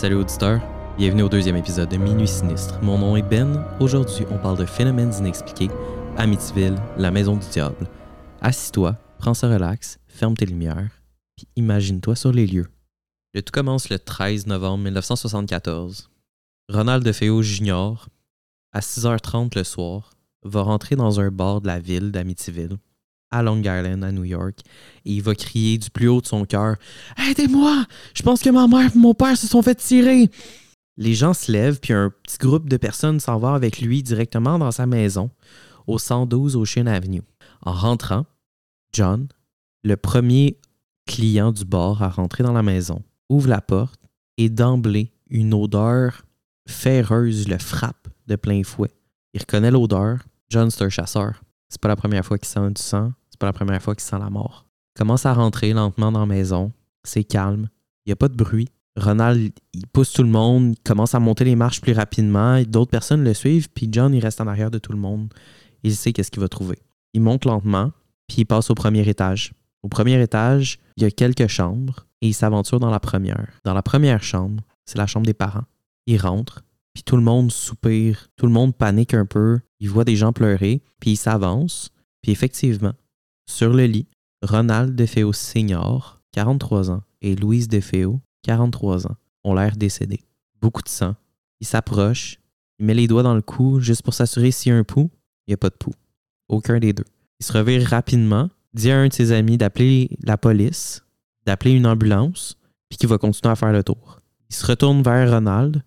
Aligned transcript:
Salut 0.00 0.14
auditeurs, 0.14 0.62
bienvenue 0.96 1.24
au 1.24 1.28
deuxième 1.28 1.56
épisode 1.56 1.90
de 1.90 1.98
Minuit 1.98 2.26
Sinistre. 2.26 2.82
Mon 2.82 2.96
nom 2.96 3.16
est 3.16 3.22
Ben. 3.22 3.62
Aujourd'hui, 3.80 4.24
on 4.30 4.38
parle 4.38 4.56
de 4.56 4.64
phénomènes 4.64 5.12
inexpliqués, 5.18 5.68
Amityville, 6.16 6.78
la 6.96 7.10
maison 7.10 7.36
du 7.36 7.46
diable. 7.46 7.86
Assis-toi, 8.40 8.96
prends 9.18 9.34
ça 9.34 9.50
relax, 9.50 9.98
ferme 10.08 10.34
tes 10.38 10.46
lumières, 10.46 11.02
puis 11.36 11.48
imagine-toi 11.56 12.16
sur 12.16 12.32
les 12.32 12.46
lieux. 12.46 12.68
Le 13.34 13.42
tout 13.42 13.52
commence 13.52 13.90
le 13.90 13.98
13 13.98 14.46
novembre 14.46 14.84
1974. 14.84 16.08
Ronald 16.70 17.04
DeFeo 17.04 17.42
Jr., 17.42 18.08
à 18.72 18.80
6h30 18.80 19.54
le 19.54 19.64
soir, 19.64 20.14
va 20.44 20.62
rentrer 20.62 20.96
dans 20.96 21.20
un 21.20 21.30
bar 21.30 21.60
de 21.60 21.66
la 21.66 21.78
ville 21.78 22.10
d'Amityville, 22.10 22.78
à 23.30 23.42
Long 23.42 23.58
Island, 23.58 24.02
à 24.04 24.12
New 24.12 24.24
York, 24.24 24.60
et 25.04 25.12
il 25.12 25.22
va 25.22 25.34
crier 25.34 25.78
du 25.78 25.90
plus 25.90 26.08
haut 26.08 26.20
de 26.20 26.26
son 26.26 26.44
cœur 26.44 26.76
Aidez-moi 27.30 27.86
Je 28.14 28.22
pense 28.22 28.42
que 28.42 28.50
ma 28.50 28.66
mère 28.66 28.90
et 28.94 28.98
mon 28.98 29.14
père 29.14 29.36
se 29.36 29.46
sont 29.46 29.62
fait 29.62 29.74
tirer 29.74 30.28
Les 30.96 31.14
gens 31.14 31.34
se 31.34 31.50
lèvent, 31.50 31.80
puis 31.80 31.92
un 31.92 32.10
petit 32.22 32.38
groupe 32.38 32.68
de 32.68 32.76
personnes 32.76 33.20
s'en 33.20 33.38
va 33.38 33.54
avec 33.54 33.80
lui 33.80 34.02
directement 34.02 34.58
dans 34.58 34.72
sa 34.72 34.86
maison, 34.86 35.30
au 35.86 35.98
112 35.98 36.56
Ocean 36.56 36.86
Avenue. 36.86 37.22
En 37.62 37.72
rentrant, 37.72 38.26
John, 38.92 39.28
le 39.84 39.96
premier 39.96 40.58
client 41.06 41.52
du 41.52 41.64
bar 41.64 42.02
à 42.02 42.08
rentrer 42.08 42.42
dans 42.42 42.52
la 42.52 42.62
maison, 42.62 43.02
ouvre 43.28 43.48
la 43.48 43.60
porte 43.60 44.00
et 44.36 44.48
d'emblée, 44.48 45.12
une 45.28 45.54
odeur 45.54 46.22
ferreuse 46.66 47.48
le 47.48 47.58
frappe 47.58 48.08
de 48.26 48.36
plein 48.36 48.62
fouet. 48.62 48.90
Il 49.34 49.40
reconnaît 49.40 49.70
l'odeur. 49.70 50.20
John, 50.48 50.70
c'est 50.70 50.84
un 50.84 50.88
chasseur. 50.88 51.42
C'est 51.68 51.80
pas 51.80 51.88
la 51.88 51.96
première 51.96 52.24
fois 52.24 52.38
qu'il 52.38 52.48
sent 52.48 52.70
du 52.70 52.82
sang. 52.82 53.12
Pas 53.40 53.46
la 53.46 53.52
première 53.52 53.82
fois 53.82 53.96
qu'il 53.96 54.04
sent 54.04 54.18
la 54.20 54.30
mort. 54.30 54.66
Il 54.94 54.98
commence 54.98 55.26
à 55.26 55.32
rentrer 55.32 55.72
lentement 55.72 56.12
dans 56.12 56.20
la 56.20 56.26
maison. 56.26 56.70
C'est 57.02 57.24
calme. 57.24 57.68
Il 58.04 58.10
n'y 58.10 58.12
a 58.12 58.16
pas 58.16 58.28
de 58.28 58.36
bruit. 58.36 58.68
Ronald, 58.96 59.52
il 59.72 59.86
pousse 59.86 60.12
tout 60.12 60.22
le 60.22 60.28
monde. 60.28 60.74
Il 60.76 60.82
commence 60.84 61.14
à 61.14 61.20
monter 61.20 61.44
les 61.44 61.56
marches 61.56 61.80
plus 61.80 61.94
rapidement. 61.94 62.62
D'autres 62.62 62.90
personnes 62.90 63.24
le 63.24 63.34
suivent. 63.34 63.68
Puis 63.70 63.88
John, 63.90 64.14
il 64.14 64.20
reste 64.20 64.40
en 64.40 64.46
arrière 64.46 64.70
de 64.70 64.78
tout 64.78 64.92
le 64.92 64.98
monde. 64.98 65.32
Il 65.82 65.96
sait 65.96 66.12
qu'est-ce 66.12 66.30
qu'il 66.30 66.42
va 66.42 66.48
trouver. 66.48 66.78
Il 67.14 67.22
monte 67.22 67.46
lentement. 67.46 67.92
Puis 68.28 68.42
il 68.42 68.44
passe 68.44 68.70
au 68.70 68.74
premier 68.74 69.08
étage. 69.08 69.54
Au 69.82 69.88
premier 69.88 70.22
étage, 70.22 70.78
il 70.96 71.02
y 71.02 71.06
a 71.06 71.10
quelques 71.10 71.46
chambres. 71.46 72.06
Et 72.20 72.28
il 72.28 72.34
s'aventure 72.34 72.78
dans 72.78 72.90
la 72.90 73.00
première. 73.00 73.48
Dans 73.64 73.72
la 73.72 73.82
première 73.82 74.22
chambre, 74.22 74.62
c'est 74.84 74.98
la 74.98 75.06
chambre 75.06 75.24
des 75.24 75.34
parents. 75.34 75.64
Il 76.06 76.20
rentre, 76.20 76.62
puis 76.92 77.02
tout 77.02 77.16
le 77.16 77.22
monde 77.22 77.50
soupire, 77.50 78.28
tout 78.36 78.46
le 78.46 78.52
monde 78.52 78.76
panique 78.76 79.14
un 79.14 79.24
peu, 79.24 79.60
il 79.78 79.88
voit 79.88 80.04
des 80.04 80.16
gens 80.16 80.32
pleurer, 80.32 80.82
puis 80.98 81.12
il 81.12 81.16
s'avance, 81.16 81.90
puis 82.20 82.32
effectivement, 82.32 82.92
sur 83.50 83.72
le 83.72 83.84
lit, 83.84 84.06
Ronald 84.42 84.94
DeFeo 84.94 85.32
Senior, 85.32 86.22
43 86.32 86.90
ans, 86.90 87.02
et 87.20 87.36
Louise 87.36 87.68
DeFeo, 87.68 88.20
43 88.42 89.06
ans, 89.06 89.16
ont 89.44 89.54
l'air 89.54 89.76
décédés. 89.76 90.20
Beaucoup 90.60 90.82
de 90.82 90.88
sang. 90.88 91.14
Il 91.60 91.66
s'approche, 91.66 92.38
il 92.78 92.86
met 92.86 92.94
les 92.94 93.06
doigts 93.06 93.22
dans 93.22 93.34
le 93.34 93.42
cou 93.42 93.80
juste 93.80 94.02
pour 94.02 94.14
s'assurer 94.14 94.50
s'il 94.50 94.72
y 94.72 94.74
a 94.74 94.78
un 94.78 94.84
pouls. 94.84 95.10
Il 95.46 95.50
n'y 95.50 95.54
a 95.54 95.58
pas 95.58 95.68
de 95.68 95.74
pouls. 95.74 95.94
Aucun 96.48 96.78
des 96.78 96.92
deux. 96.92 97.04
Il 97.38 97.46
se 97.46 97.52
revire 97.52 97.86
rapidement, 97.86 98.48
dit 98.72 98.90
à 98.90 98.98
un 98.98 99.08
de 99.08 99.12
ses 99.12 99.32
amis 99.32 99.58
d'appeler 99.58 100.16
la 100.22 100.38
police, 100.38 101.04
d'appeler 101.44 101.72
une 101.72 101.86
ambulance, 101.86 102.56
puis 102.88 102.98
qu'il 102.98 103.08
va 103.08 103.18
continuer 103.18 103.52
à 103.52 103.56
faire 103.56 103.72
le 103.72 103.82
tour. 103.82 104.20
Il 104.48 104.54
se 104.54 104.66
retourne 104.66 105.02
vers 105.02 105.30
Ronald, 105.30 105.82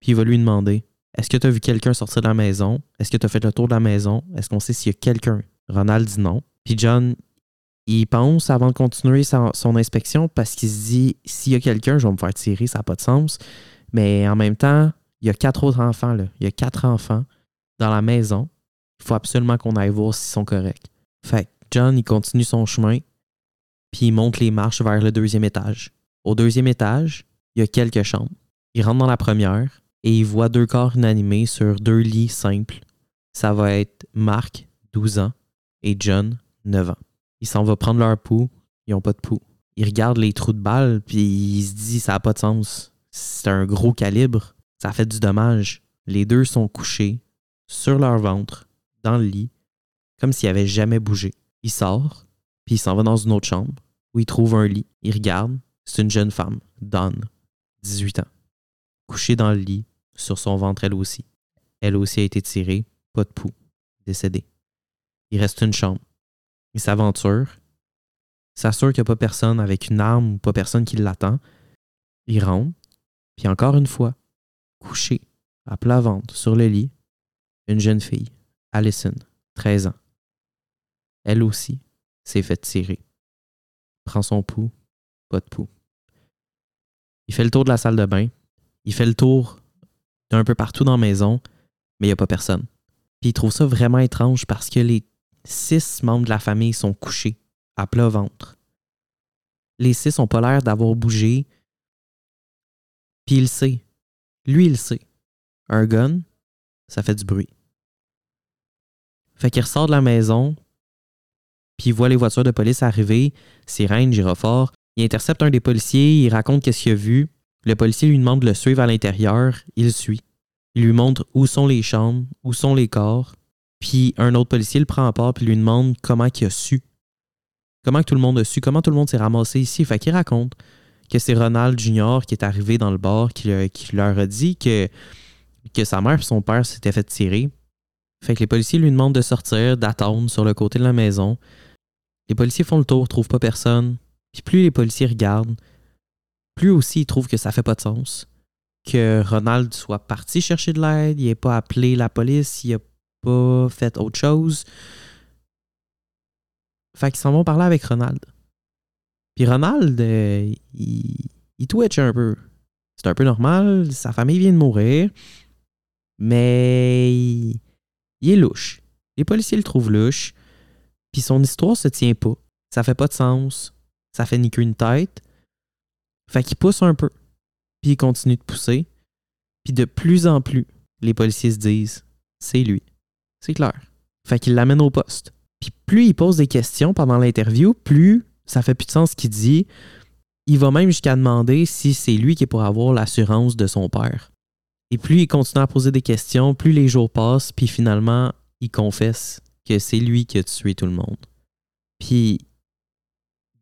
puis 0.00 0.12
il 0.12 0.14
va 0.14 0.24
lui 0.24 0.38
demander 0.38 0.84
Est-ce 1.16 1.28
que 1.28 1.36
tu 1.36 1.46
as 1.46 1.50
vu 1.50 1.60
quelqu'un 1.60 1.92
sortir 1.92 2.22
de 2.22 2.28
la 2.28 2.34
maison? 2.34 2.80
Est-ce 2.98 3.10
que 3.10 3.16
tu 3.16 3.26
as 3.26 3.28
fait 3.28 3.44
le 3.44 3.52
tour 3.52 3.68
de 3.68 3.74
la 3.74 3.80
maison? 3.80 4.22
Est-ce 4.36 4.48
qu'on 4.48 4.60
sait 4.60 4.72
s'il 4.72 4.92
y 4.92 4.94
a 4.94 4.98
quelqu'un 4.98 5.42
Ronald 5.70 6.06
dit 6.06 6.20
non. 6.20 6.42
Puis 6.64 6.74
John, 6.76 7.14
il 7.86 8.06
pense 8.06 8.50
avant 8.50 8.68
de 8.68 8.72
continuer 8.72 9.24
son, 9.24 9.76
inspection 9.76 10.28
parce 10.28 10.54
qu'il 10.54 10.68
se 10.68 10.86
dit 10.86 11.16
S'il 11.24 11.52
y 11.52 11.56
a 11.56 11.60
quelqu'un, 11.60 11.98
je 11.98 12.06
vais 12.06 12.12
me 12.12 12.18
faire 12.18 12.34
tirer, 12.34 12.66
ça 12.66 12.78
n'a 12.78 12.82
pas 12.82 12.94
de 12.94 13.00
sens. 13.00 13.38
Mais 13.92 14.28
en 14.28 14.36
même 14.36 14.56
temps, 14.56 14.92
il 15.20 15.26
y 15.26 15.30
a 15.30 15.34
quatre 15.34 15.64
autres 15.64 15.80
enfants. 15.80 16.14
Là. 16.14 16.24
Il 16.38 16.44
y 16.44 16.46
a 16.46 16.52
quatre 16.52 16.84
enfants 16.84 17.24
dans 17.78 17.90
la 17.90 18.02
maison. 18.02 18.48
Il 19.00 19.06
faut 19.06 19.14
absolument 19.14 19.56
qu'on 19.56 19.76
aille 19.76 19.90
voir 19.90 20.14
s'ils 20.14 20.32
sont 20.32 20.44
corrects. 20.44 20.86
Fait 21.24 21.44
que 21.44 21.50
John, 21.72 21.98
il 21.98 22.04
continue 22.04 22.44
son 22.44 22.66
chemin, 22.66 22.98
puis 23.90 24.06
il 24.06 24.12
monte 24.12 24.38
les 24.38 24.50
marches 24.50 24.82
vers 24.82 25.00
le 25.00 25.10
deuxième 25.10 25.44
étage. 25.44 25.92
Au 26.24 26.34
deuxième 26.34 26.66
étage, 26.66 27.24
il 27.54 27.60
y 27.60 27.62
a 27.62 27.66
quelques 27.66 28.02
chambres. 28.02 28.30
Il 28.74 28.84
rentre 28.84 28.98
dans 28.98 29.06
la 29.06 29.16
première 29.16 29.82
et 30.04 30.18
il 30.18 30.24
voit 30.24 30.48
deux 30.48 30.66
corps 30.66 30.96
inanimés 30.96 31.46
sur 31.46 31.76
deux 31.76 31.98
lits 31.98 32.28
simples. 32.28 32.80
Ça 33.32 33.52
va 33.52 33.72
être 33.74 34.06
Marc, 34.14 34.68
12 34.92 35.18
ans, 35.18 35.32
et 35.82 35.96
John, 35.98 36.36
9 36.64 36.90
ans. 36.90 36.98
Il 37.40 37.48
s'en 37.48 37.64
va 37.64 37.76
prendre 37.76 38.00
leur 38.00 38.18
pouls. 38.18 38.50
Ils 38.86 38.92
n'ont 38.92 39.00
pas 39.00 39.12
de 39.12 39.20
pouls. 39.20 39.40
Il 39.76 39.84
regarde 39.84 40.18
les 40.18 40.32
trous 40.32 40.52
de 40.52 40.60
balles, 40.60 41.00
puis 41.00 41.22
il 41.22 41.62
se 41.64 41.74
dit 41.74 42.00
ça 42.00 42.12
n'a 42.12 42.20
pas 42.20 42.32
de 42.32 42.38
sens. 42.38 42.92
C'est 43.10 43.48
un 43.48 43.64
gros 43.66 43.92
calibre. 43.92 44.54
Ça 44.78 44.92
fait 44.92 45.06
du 45.06 45.20
dommage. 45.20 45.82
Les 46.06 46.24
deux 46.24 46.44
sont 46.44 46.68
couchés 46.68 47.20
sur 47.66 47.98
leur 47.98 48.18
ventre, 48.18 48.68
dans 49.04 49.16
le 49.16 49.24
lit, 49.24 49.50
comme 50.18 50.32
s'ils 50.32 50.48
n'avaient 50.48 50.66
jamais 50.66 50.98
bougé. 50.98 51.32
Il 51.62 51.70
sort, 51.70 52.26
puis 52.64 52.74
il 52.74 52.78
s'en 52.78 52.96
va 52.96 53.02
dans 53.02 53.16
une 53.16 53.32
autre 53.32 53.46
chambre 53.46 53.74
où 54.12 54.18
il 54.18 54.26
trouve 54.26 54.54
un 54.54 54.66
lit. 54.66 54.86
Il 55.02 55.12
regarde, 55.12 55.58
c'est 55.84 56.02
une 56.02 56.10
jeune 56.10 56.30
femme, 56.30 56.58
Dawn, 56.80 57.14
18 57.82 58.20
ans, 58.20 58.28
couchée 59.06 59.36
dans 59.36 59.52
le 59.52 59.58
lit, 59.58 59.84
sur 60.16 60.38
son 60.38 60.56
ventre 60.56 60.84
elle 60.84 60.94
aussi. 60.94 61.24
Elle 61.80 61.96
aussi 61.96 62.20
a 62.20 62.24
été 62.24 62.42
tirée, 62.42 62.84
pas 63.12 63.24
de 63.24 63.30
pouls, 63.30 63.54
décédée. 64.06 64.44
Il 65.30 65.40
reste 65.40 65.60
une 65.62 65.72
chambre. 65.72 66.00
Il 66.74 66.80
s'aventure, 66.80 67.58
s'assure 68.54 68.92
qu'il 68.92 69.00
n'y 69.00 69.06
a 69.06 69.12
pas 69.12 69.16
personne 69.16 69.60
avec 69.60 69.88
une 69.88 70.00
arme 70.00 70.34
ou 70.34 70.38
pas 70.38 70.52
personne 70.52 70.84
qui 70.84 70.96
l'attend. 70.96 71.38
Il 72.26 72.44
rentre, 72.44 72.72
puis 73.36 73.48
encore 73.48 73.76
une 73.76 73.86
fois, 73.86 74.14
couché, 74.78 75.20
à 75.66 75.76
plat 75.76 76.00
ventre, 76.00 76.36
sur 76.36 76.54
le 76.54 76.68
lit, 76.68 76.90
une 77.66 77.80
jeune 77.80 78.00
fille, 78.00 78.28
Allison, 78.72 79.14
13 79.54 79.88
ans. 79.88 79.94
Elle 81.24 81.42
aussi 81.42 81.80
s'est 82.24 82.42
fait 82.42 82.56
tirer. 82.56 83.00
Prend 84.04 84.22
son 84.22 84.42
pouls, 84.42 84.70
pas 85.28 85.40
de 85.40 85.46
pouls. 85.50 85.68
Il 87.28 87.34
fait 87.34 87.44
le 87.44 87.50
tour 87.50 87.64
de 87.64 87.70
la 87.70 87.76
salle 87.76 87.96
de 87.96 88.06
bain. 88.06 88.28
Il 88.84 88.94
fait 88.94 89.06
le 89.06 89.14
tour 89.14 89.60
d'un 90.30 90.44
peu 90.44 90.54
partout 90.54 90.84
dans 90.84 90.92
la 90.92 90.98
maison, 90.98 91.40
mais 91.98 92.06
il 92.06 92.08
n'y 92.08 92.12
a 92.12 92.16
pas 92.16 92.26
personne. 92.26 92.64
Puis 93.20 93.30
il 93.30 93.32
trouve 93.32 93.52
ça 93.52 93.66
vraiment 93.66 93.98
étrange 93.98 94.46
parce 94.46 94.70
que 94.70 94.80
les 94.80 95.04
six 95.44 96.02
membres 96.02 96.24
de 96.24 96.30
la 96.30 96.38
famille 96.38 96.72
sont 96.72 96.94
couchés, 96.94 97.38
à 97.76 97.86
plat 97.86 98.08
ventre. 98.08 98.58
Les 99.78 99.92
six 99.92 100.18
n'ont 100.18 100.26
pas 100.26 100.40
l'air 100.40 100.62
d'avoir 100.62 100.94
bougé. 100.94 101.46
Puis 103.26 103.36
il 103.36 103.48
sait. 103.48 103.84
Lui, 104.46 104.66
il 104.66 104.76
sait. 104.76 105.00
Un 105.68 105.86
gun, 105.86 106.20
ça 106.88 107.02
fait 107.02 107.14
du 107.14 107.24
bruit. 107.24 107.48
Fait 109.34 109.50
qu'il 109.50 109.62
ressort 109.62 109.86
de 109.86 109.92
la 109.92 110.02
maison, 110.02 110.54
puis 111.80 111.88
il 111.90 111.94
voit 111.94 112.10
les 112.10 112.16
voitures 112.16 112.44
de 112.44 112.50
police 112.50 112.82
arriver, 112.82 113.32
sirène, 113.66 114.12
gyrophare. 114.12 114.70
Il 114.96 115.04
intercepte 115.04 115.42
un 115.42 115.48
des 115.48 115.60
policiers, 115.60 116.24
il 116.24 116.28
raconte 116.28 116.62
qu'est-ce 116.62 116.82
qu'il 116.82 116.92
a 116.92 116.94
vu. 116.94 117.28
Le 117.64 117.74
policier 117.74 118.06
lui 118.06 118.18
demande 118.18 118.40
de 118.40 118.46
le 118.46 118.52
suivre 118.52 118.82
à 118.82 118.86
l'intérieur, 118.86 119.56
il 119.76 119.86
le 119.86 119.90
suit. 119.90 120.20
Il 120.74 120.84
lui 120.84 120.92
montre 120.92 121.26
où 121.32 121.46
sont 121.46 121.66
les 121.66 121.80
chambres, 121.80 122.26
où 122.42 122.52
sont 122.52 122.74
les 122.74 122.88
corps. 122.88 123.34
Puis 123.80 124.14
un 124.18 124.34
autre 124.34 124.48
policier 124.48 124.78
le 124.78 124.86
prend 124.86 125.06
à 125.06 125.12
part 125.12 125.34
puis 125.34 125.46
lui 125.46 125.56
demande 125.56 125.96
comment 126.02 126.26
il 126.26 126.44
a 126.44 126.50
su. 126.50 126.82
Comment 127.84 128.02
tout 128.02 128.14
le 128.14 128.20
monde 128.20 128.38
a 128.38 128.44
su, 128.44 128.60
comment 128.60 128.82
tout 128.82 128.90
le 128.90 128.96
monde 128.96 129.08
s'est 129.08 129.16
ramassé 129.16 129.58
ici. 129.58 129.84
Fait 129.84 129.98
qu'il 129.98 130.12
raconte 130.12 130.52
que 131.10 131.18
c'est 131.18 131.34
Ronald 131.34 131.78
Jr. 131.78 132.20
qui 132.26 132.34
est 132.34 132.44
arrivé 132.44 132.78
dans 132.78 132.90
le 132.90 132.98
bar, 132.98 133.32
qui, 133.32 133.48
leur 133.92 134.18
a 134.18 134.26
dit 134.26 134.56
que, 134.56 134.88
sa 135.84 136.00
mère 136.00 136.20
et 136.20 136.22
son 136.22 136.42
père 136.42 136.64
s'étaient 136.64 136.92
fait 136.92 137.04
tirer. 137.04 137.50
Fait 138.24 138.34
que 138.34 138.40
les 138.40 138.46
policiers 138.46 138.78
lui 138.78 138.90
demandent 138.90 139.14
de 139.14 139.22
sortir, 139.22 139.76
d'attendre 139.76 140.30
sur 140.30 140.44
le 140.44 140.52
côté 140.52 140.78
de 140.78 140.84
la 140.84 140.92
maison. 140.92 141.38
Les 142.28 142.34
policiers 142.34 142.64
font 142.64 142.78
le 142.78 142.84
tour, 142.84 143.08
trouvent 143.08 143.28
pas 143.28 143.38
personne. 143.38 143.96
Puis 144.32 144.42
plus 144.42 144.62
les 144.62 144.70
policiers 144.70 145.06
regardent, 145.06 145.56
plus 146.54 146.70
aussi 146.70 147.00
ils 147.00 147.06
trouvent 147.06 147.26
que 147.26 147.38
ça 147.38 147.50
fait 147.50 147.62
pas 147.62 147.74
de 147.74 147.80
sens. 147.80 148.28
Que 148.86 149.22
Ronald 149.26 149.74
soit 149.74 150.06
parti 150.06 150.40
chercher 150.40 150.72
de 150.72 150.80
l'aide, 150.80 151.18
il 151.18 151.26
n'ait 151.26 151.34
pas 151.34 151.56
appelé 151.56 151.96
la 151.96 152.08
police, 152.08 152.62
il 152.64 152.78
pas 153.20 153.68
fait 153.68 153.96
autre 153.98 154.18
chose. 154.18 154.64
Fait 156.96 157.10
qu'ils 157.10 157.20
s'en 157.20 157.32
vont 157.32 157.44
parler 157.44 157.64
avec 157.64 157.82
Ronald. 157.84 158.20
Puis 159.36 159.46
Ronald, 159.46 160.00
euh, 160.00 160.52
il, 160.74 161.26
il 161.58 161.66
twitch 161.66 161.98
un 161.98 162.12
peu. 162.12 162.36
C'est 162.96 163.08
un 163.08 163.14
peu 163.14 163.24
normal, 163.24 163.92
sa 163.92 164.12
famille 164.12 164.38
vient 164.38 164.52
de 164.52 164.58
mourir. 164.58 165.10
Mais 166.18 167.12
il, 167.12 167.60
il 168.20 168.30
est 168.30 168.36
louche. 168.36 168.82
Les 169.16 169.24
policiers 169.24 169.56
le 169.56 169.62
trouvent 169.62 169.90
louche. 169.90 170.34
Puis 171.12 171.22
son 171.22 171.42
histoire 171.42 171.76
se 171.76 171.88
tient 171.88 172.14
pas. 172.14 172.34
Ça 172.74 172.82
fait 172.82 172.94
pas 172.94 173.06
de 173.06 173.12
sens. 173.12 173.74
Ça 174.16 174.26
fait 174.26 174.38
ni 174.38 174.50
qu'une 174.50 174.74
tête. 174.74 175.22
Fait 176.30 176.42
qu'il 176.42 176.56
pousse 176.56 176.82
un 176.82 176.94
peu. 176.94 177.10
Puis 177.82 177.92
il 177.92 177.96
continue 177.96 178.36
de 178.36 178.42
pousser. 178.42 178.86
Puis 179.64 179.72
de 179.72 179.84
plus 179.84 180.26
en 180.26 180.40
plus, 180.40 180.66
les 181.00 181.14
policiers 181.14 181.52
se 181.52 181.58
disent 181.58 182.04
c'est 182.38 182.62
lui. 182.62 182.82
C'est 183.40 183.54
clair. 183.54 183.78
Fait 184.26 184.38
qu'il 184.38 184.54
l'amène 184.54 184.80
au 184.80 184.90
poste. 184.90 185.32
Puis 185.60 185.70
plus 185.86 186.06
il 186.06 186.14
pose 186.14 186.36
des 186.36 186.46
questions 186.46 186.94
pendant 186.94 187.18
l'interview, 187.18 187.74
plus 187.74 188.24
ça 188.46 188.62
fait 188.62 188.74
plus 188.74 188.86
de 188.86 188.90
sens 188.90 189.12
ce 189.12 189.16
qu'il 189.16 189.30
dit. 189.30 189.66
il 190.46 190.58
va 190.58 190.70
même 190.70 190.88
jusqu'à 190.88 191.14
demander 191.14 191.66
si 191.66 191.94
c'est 191.94 192.16
lui 192.16 192.34
qui 192.34 192.44
est 192.44 192.48
pour 192.48 192.64
avoir 192.64 192.92
l'assurance 192.92 193.56
de 193.56 193.66
son 193.66 193.88
père. 193.88 194.32
Et 194.90 194.98
plus 194.98 195.20
il 195.20 195.28
continue 195.28 195.62
à 195.62 195.68
poser 195.68 195.92
des 195.92 196.02
questions, 196.02 196.54
plus 196.54 196.72
les 196.72 196.88
jours 196.88 197.10
passent, 197.10 197.52
puis 197.52 197.68
finalement, 197.68 198.32
il 198.60 198.70
confesse 198.70 199.40
que 199.68 199.78
c'est 199.78 200.00
lui 200.00 200.26
qui 200.26 200.38
a 200.38 200.42
tué 200.42 200.74
tout 200.74 200.86
le 200.86 200.92
monde. 200.92 201.16
Puis, 202.00 202.38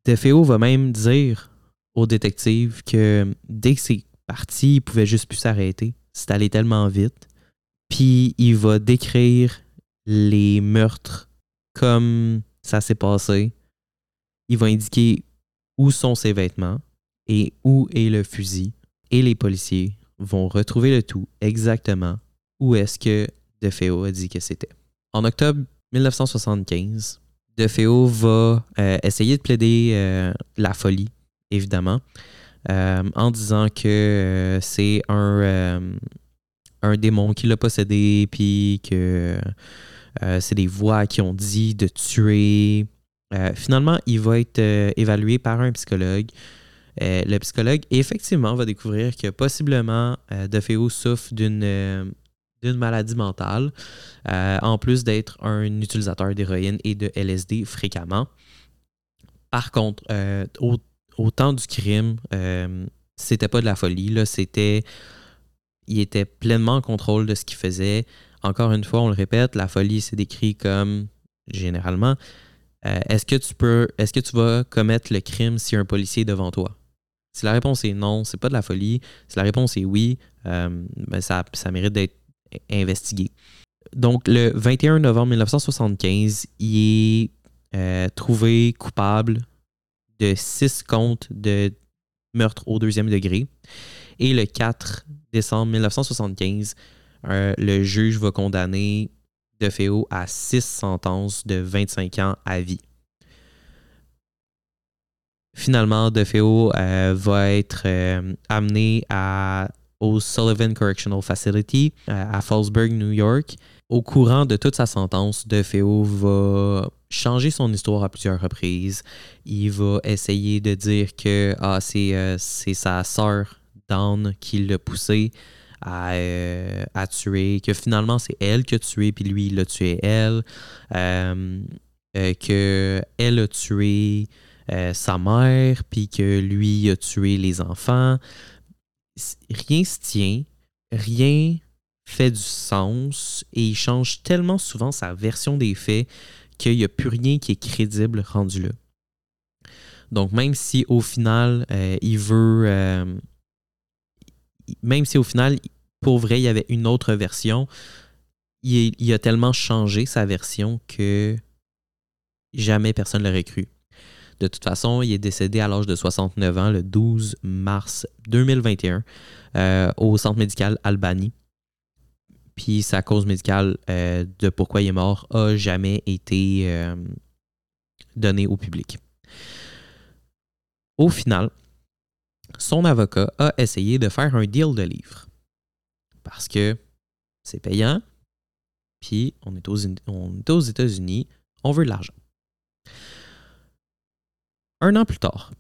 DeFeo 0.07 0.43
va 0.43 0.57
même 0.57 0.93
dire 0.93 1.51
au 1.95 2.07
détective 2.07 2.83
que 2.85 3.35
dès 3.47 3.75
que 3.75 3.81
c'est 3.81 4.05
parti, 4.27 4.77
il 4.77 4.81
pouvait 4.81 5.05
juste 5.05 5.27
plus 5.27 5.37
s'arrêter. 5.37 5.95
C'est 6.15 6.31
allé 6.31 6.49
tellement 6.49 6.89
vite. 6.89 7.29
Puis, 7.91 8.35
il 8.39 8.57
va 8.57 8.79
décrire 8.79 9.61
les 10.11 10.63
meurtres 10.63 11.29
comme 11.75 12.41
ça 12.63 12.81
s'est 12.81 12.95
passé. 12.95 13.53
Il 14.49 14.57
va 14.57 14.67
indiquer 14.67 15.23
où 15.77 15.91
sont 15.91 16.15
ses 16.15 16.33
vêtements 16.33 16.81
et 17.27 17.53
où 17.63 17.87
est 17.93 18.09
le 18.09 18.23
fusil. 18.23 18.73
Et 19.11 19.21
les 19.21 19.35
policiers 19.35 19.93
vont 20.19 20.49
retrouver 20.49 20.97
le 20.97 21.03
tout 21.03 21.29
exactement 21.43 22.19
où 22.59 22.75
est-ce 22.75 22.99
que 22.99 23.27
DeFeo 23.61 24.05
a 24.05 24.11
dit 24.11 24.31
que 24.31 24.41
c'était. 24.41 24.71
En 25.13 25.25
octobre 25.25 25.61
1975, 25.93 27.21
DeFeo 27.59 28.07
va 28.07 28.65
euh, 28.79 28.99
essayer 29.03 29.37
de 29.37 29.43
plaider 29.43 29.91
euh, 29.93 30.33
la 30.57 30.73
folie, 30.73 31.11
évidemment, 31.51 32.01
euh, 32.71 33.03
en 33.15 33.31
disant 33.31 33.69
que 33.69 34.59
c'est 34.63 35.03
un, 35.09 35.81
un 36.81 36.97
démon 36.97 37.35
qui 37.35 37.47
l'a 37.47 37.59
possédé, 37.59 38.27
puis 38.31 38.81
que 38.89 39.39
c'est 40.41 40.55
des 40.55 40.67
voix 40.67 41.07
qui 41.07 41.21
ont 41.21 41.35
dit 41.35 41.75
de 41.75 41.87
tuer. 41.89 42.87
finalement, 43.55 43.99
il 44.07 44.21
va 44.21 44.41
être 44.41 44.61
évalué 44.97 45.39
par 45.39 45.61
un 45.61 45.73
psychologue. 45.73 46.27
le 47.01 47.39
psychologue, 47.39 47.83
effectivement, 47.91 48.55
va 48.55 48.65
découvrir 48.65 49.17
que 49.17 49.29
possiblement 49.31 50.17
DeFeo 50.31 50.89
souffre 50.89 51.35
d'une 51.35 51.65
maladie 52.63 53.15
mentale, 53.15 53.73
euh, 54.29 54.59
en 54.63 54.79
plus 54.79 55.05
d'être 55.05 55.43
un 55.43 55.81
utilisateur 55.81 56.35
d'héroïne 56.35 56.79
et 56.85 56.95
de 56.95 57.11
LSD 57.15 57.65
fréquemment. 57.65 58.29
Par 59.51 59.71
contre, 59.71 60.03
euh, 60.11 60.47
au, 60.61 61.31
temps 61.31 61.53
du 61.53 61.67
crime, 61.67 62.17
euh, 62.35 62.87
c'était 63.17 63.49
pas 63.49 63.61
de 63.61 63.67
la 63.67 63.77
folie. 63.77 64.15
C'était, 64.27 64.83
il 65.87 66.01
était 66.01 66.25
pleinement 66.25 66.77
en 66.77 66.81
contrôle 66.81 67.27
de 67.27 67.35
ce 67.35 67.45
qu'il 67.45 67.57
faisait. 67.57 68.05
Encore 68.43 68.73
une 68.73 68.85
fois, 68.85 69.01
on 69.01 69.09
le 69.09 69.15
répète, 69.15 69.55
la 69.55 69.69
folie, 69.69 70.01
c'est 70.01 70.17
décrit 70.17 70.55
comme 70.55 71.09
généralement. 71.49 72.17
est-ce 72.85 73.27
que 73.27 73.37
tu 73.37 73.55
peux, 73.55 73.89
est-ce 73.99 74.13
que 74.13 74.21
tu 74.21 74.37
vas 74.37 74.65
commettre 74.65 75.13
le 75.13 75.21
crime 75.21 75.59
si 75.59 75.77
un 75.77 75.85
policier 75.85 76.23
est 76.23 76.25
devant 76.27 76.51
toi? 76.51 76.77
Si 77.33 77.45
la 77.45 77.53
réponse 77.53 77.85
est 77.85 77.95
non, 77.95 78.25
c'est 78.25 78.37
pas 78.37 78.49
de 78.49 78.53
la 78.53 78.63
folie. 78.63 79.01
Si 79.29 79.37
la 79.37 79.43
réponse 79.43 79.77
est 79.77 79.85
oui, 79.85 80.19
ben 80.45 81.21
ça, 81.21 81.45
ça 81.53 81.71
mérite 81.71 81.93
d'être 81.93 82.17
investigué. 82.71 83.31
Donc, 83.95 84.29
le 84.29 84.53
21 84.55 84.99
novembre 85.01 85.31
1975, 85.31 86.47
il 86.59 87.23
est 87.25 87.31
euh, 87.77 88.09
trouvé 88.15 88.75
coupable 88.79 89.39
de 90.19 90.35
six 90.37 90.83
comptes 90.83 91.29
de 91.31 91.73
meurtre 92.35 92.63
au 92.67 92.79
deuxième 92.79 93.09
degré. 93.09 93.47
Et 94.19 94.35
le 94.35 94.45
4 94.45 95.07
décembre 95.33 95.73
1975, 95.73 96.75
euh, 97.27 97.55
le 97.59 97.83
juge 97.83 98.19
va 98.19 98.31
condamner 98.31 99.11
DeFeo 99.61 100.07
à 100.11 100.27
six 100.27 100.65
sentences 100.65 101.47
de 101.47 101.57
25 101.57 102.19
ans 102.19 102.37
à 102.45 102.61
vie. 102.61 102.81
Finalement, 105.57 106.11
DeFeo 106.11 106.73
euh, 106.75 107.15
va 107.17 107.51
être 107.51 107.87
amené 108.49 109.05
à 109.09 109.69
au 110.01 110.21
Sullivan 110.21 110.75
Correctional 110.75 111.23
Facility 111.23 111.93
euh, 112.09 112.25
à 112.33 112.41
Fallsburg, 112.41 112.93
New 112.93 113.13
York. 113.13 113.57
Au 113.89 114.03
courant 114.03 114.45
de 114.47 114.57
toute 114.57 114.77
sa 114.77 114.87
sentence, 114.87 115.47
DeFeo 115.47 116.05
va 116.05 116.89
changer 117.11 117.51
son 117.51 117.73
histoire 117.73 118.05
à 118.05 118.09
plusieurs 118.09 118.41
reprises. 118.41 119.03
Il 119.45 119.71
va 119.71 120.01
essayer 120.05 120.61
de 120.61 120.75
dire 120.75 121.17
que 121.17 121.55
ah, 121.59 121.81
c'est, 121.81 122.15
euh, 122.15 122.37
sa 122.39 123.03
sœur, 123.03 123.61
Dawn, 123.89 124.35
qui 124.41 124.67
l'a 124.67 124.79
poussé 124.79 125.31
à, 125.81 126.13
euh, 126.13 126.85
à, 126.95 127.07
tuer, 127.07 127.61
que 127.61 127.75
finalement 127.75 128.19
c'est 128.19 128.37
elle 128.41 128.65
qui 128.65 128.75
a 128.75 128.79
tué, 128.79 129.13
puis 129.13 129.25
lui, 129.25 129.47
il 129.47 129.57
l'a 129.57 129.65
tué 129.65 129.99
elle. 130.03 130.43
que 130.93 133.03
elle 133.19 133.39
a 133.39 133.49
tué 133.49 134.27
sa 134.93 135.19
mère, 135.19 135.85
puis 135.85 136.09
que 136.09 136.41
lui 136.41 136.91
a 136.91 136.97
tué 136.97 137.37
les 137.37 137.61
enfants 137.61 138.19
rien 139.51 139.85
se 139.85 139.99
tient, 140.01 140.43
rien 140.93 141.57
fait 142.09 142.31
du 142.31 142.39
sens 142.39 143.45
et 143.53 143.69
il 143.69 143.75
change 143.75 144.23
tellement 144.23 144.59
souvent 144.59 144.93
sa 144.93 145.15
version 145.15 145.57
des 145.57 145.75
faits 145.75 146.09
qu'il 146.57 146.77
n'y 146.77 146.85
a 146.85 146.89
plus 146.89 147.09
rien 147.09 147.39
qui 147.39 147.53
est 147.53 147.63
crédible 147.63 148.25
rendu 148.27 148.63
là. 148.63 148.71
Donc 150.11 150.33
même 150.33 150.55
si 150.55 150.87
au 150.89 151.03
final 151.03 151.67
euh, 151.71 151.99
il 152.01 152.19
veut, 152.19 152.65
euh, 152.67 153.19
même 154.83 155.05
si 155.05 155.19
au 155.19 155.23
final 155.23 155.59
pour 156.01 156.19
vrai 156.19 156.41
il 156.41 156.43
y 156.45 156.49
avait 156.49 156.67
une 156.69 156.87
autre 156.87 157.15
version, 157.15 157.67
il, 158.63 159.13
a 159.13 159.19
tellement 159.19 159.53
changé 159.53 160.07
sa 160.07 160.27
version 160.27 160.81
que 160.89 161.37
jamais 162.53 162.93
personne 162.93 163.23
ne 163.23 163.29
l'aurait 163.29 163.45
cru. 163.45 163.69
De 164.41 164.47
toute 164.47 164.63
façon, 164.63 165.03
il 165.03 165.13
est 165.13 165.19
décédé 165.19 165.61
à 165.61 165.69
l'âge 165.69 165.87
de 165.87 165.97
69 165.97 166.59
ans 166.59 166.71
le 166.71 166.83
12 166.83 167.37
mars 167.43 168.07
2021 168.29 169.03
euh, 169.57 169.93
au 169.97 170.17
centre 170.17 170.39
médical 170.39 170.79
Albany. 170.85 171.33
Puis 172.55 172.83
sa 172.83 173.03
cause 173.03 173.27
médicale 173.27 173.77
euh, 173.91 174.25
de 174.39 174.49
pourquoi 174.49 174.83
il 174.83 174.89
est 174.89 174.93
mort 174.93 175.27
a 175.31 175.57
jamais 175.57 176.03
été 176.07 176.65
euh, 176.67 176.97
donnée 178.17 178.47
au 178.47 178.57
public. 178.57 178.99
Au 180.99 181.09
final, 181.09 181.51
son 182.57 182.85
avocat 182.85 183.33
a 183.39 183.53
essayé 183.59 183.99
de 183.99 184.09
faire 184.09 184.35
un 184.35 184.45
deal 184.45 184.75
de 184.75 184.83
livres. 184.83 185.27
Parce 186.23 186.49
que 186.49 186.77
c'est 187.43 187.61
payant, 187.61 188.03
puis 189.01 189.35
on 189.43 189.57
est 189.57 189.69
aux 189.69 190.61
États-Unis, 190.61 191.27
on 191.65 191.73
veut 191.73 191.85
de 191.85 191.91
l'argent. 191.91 192.15
Un 194.81 194.97
an 194.97 195.05
plus 195.05 195.19
tard, 195.19 195.53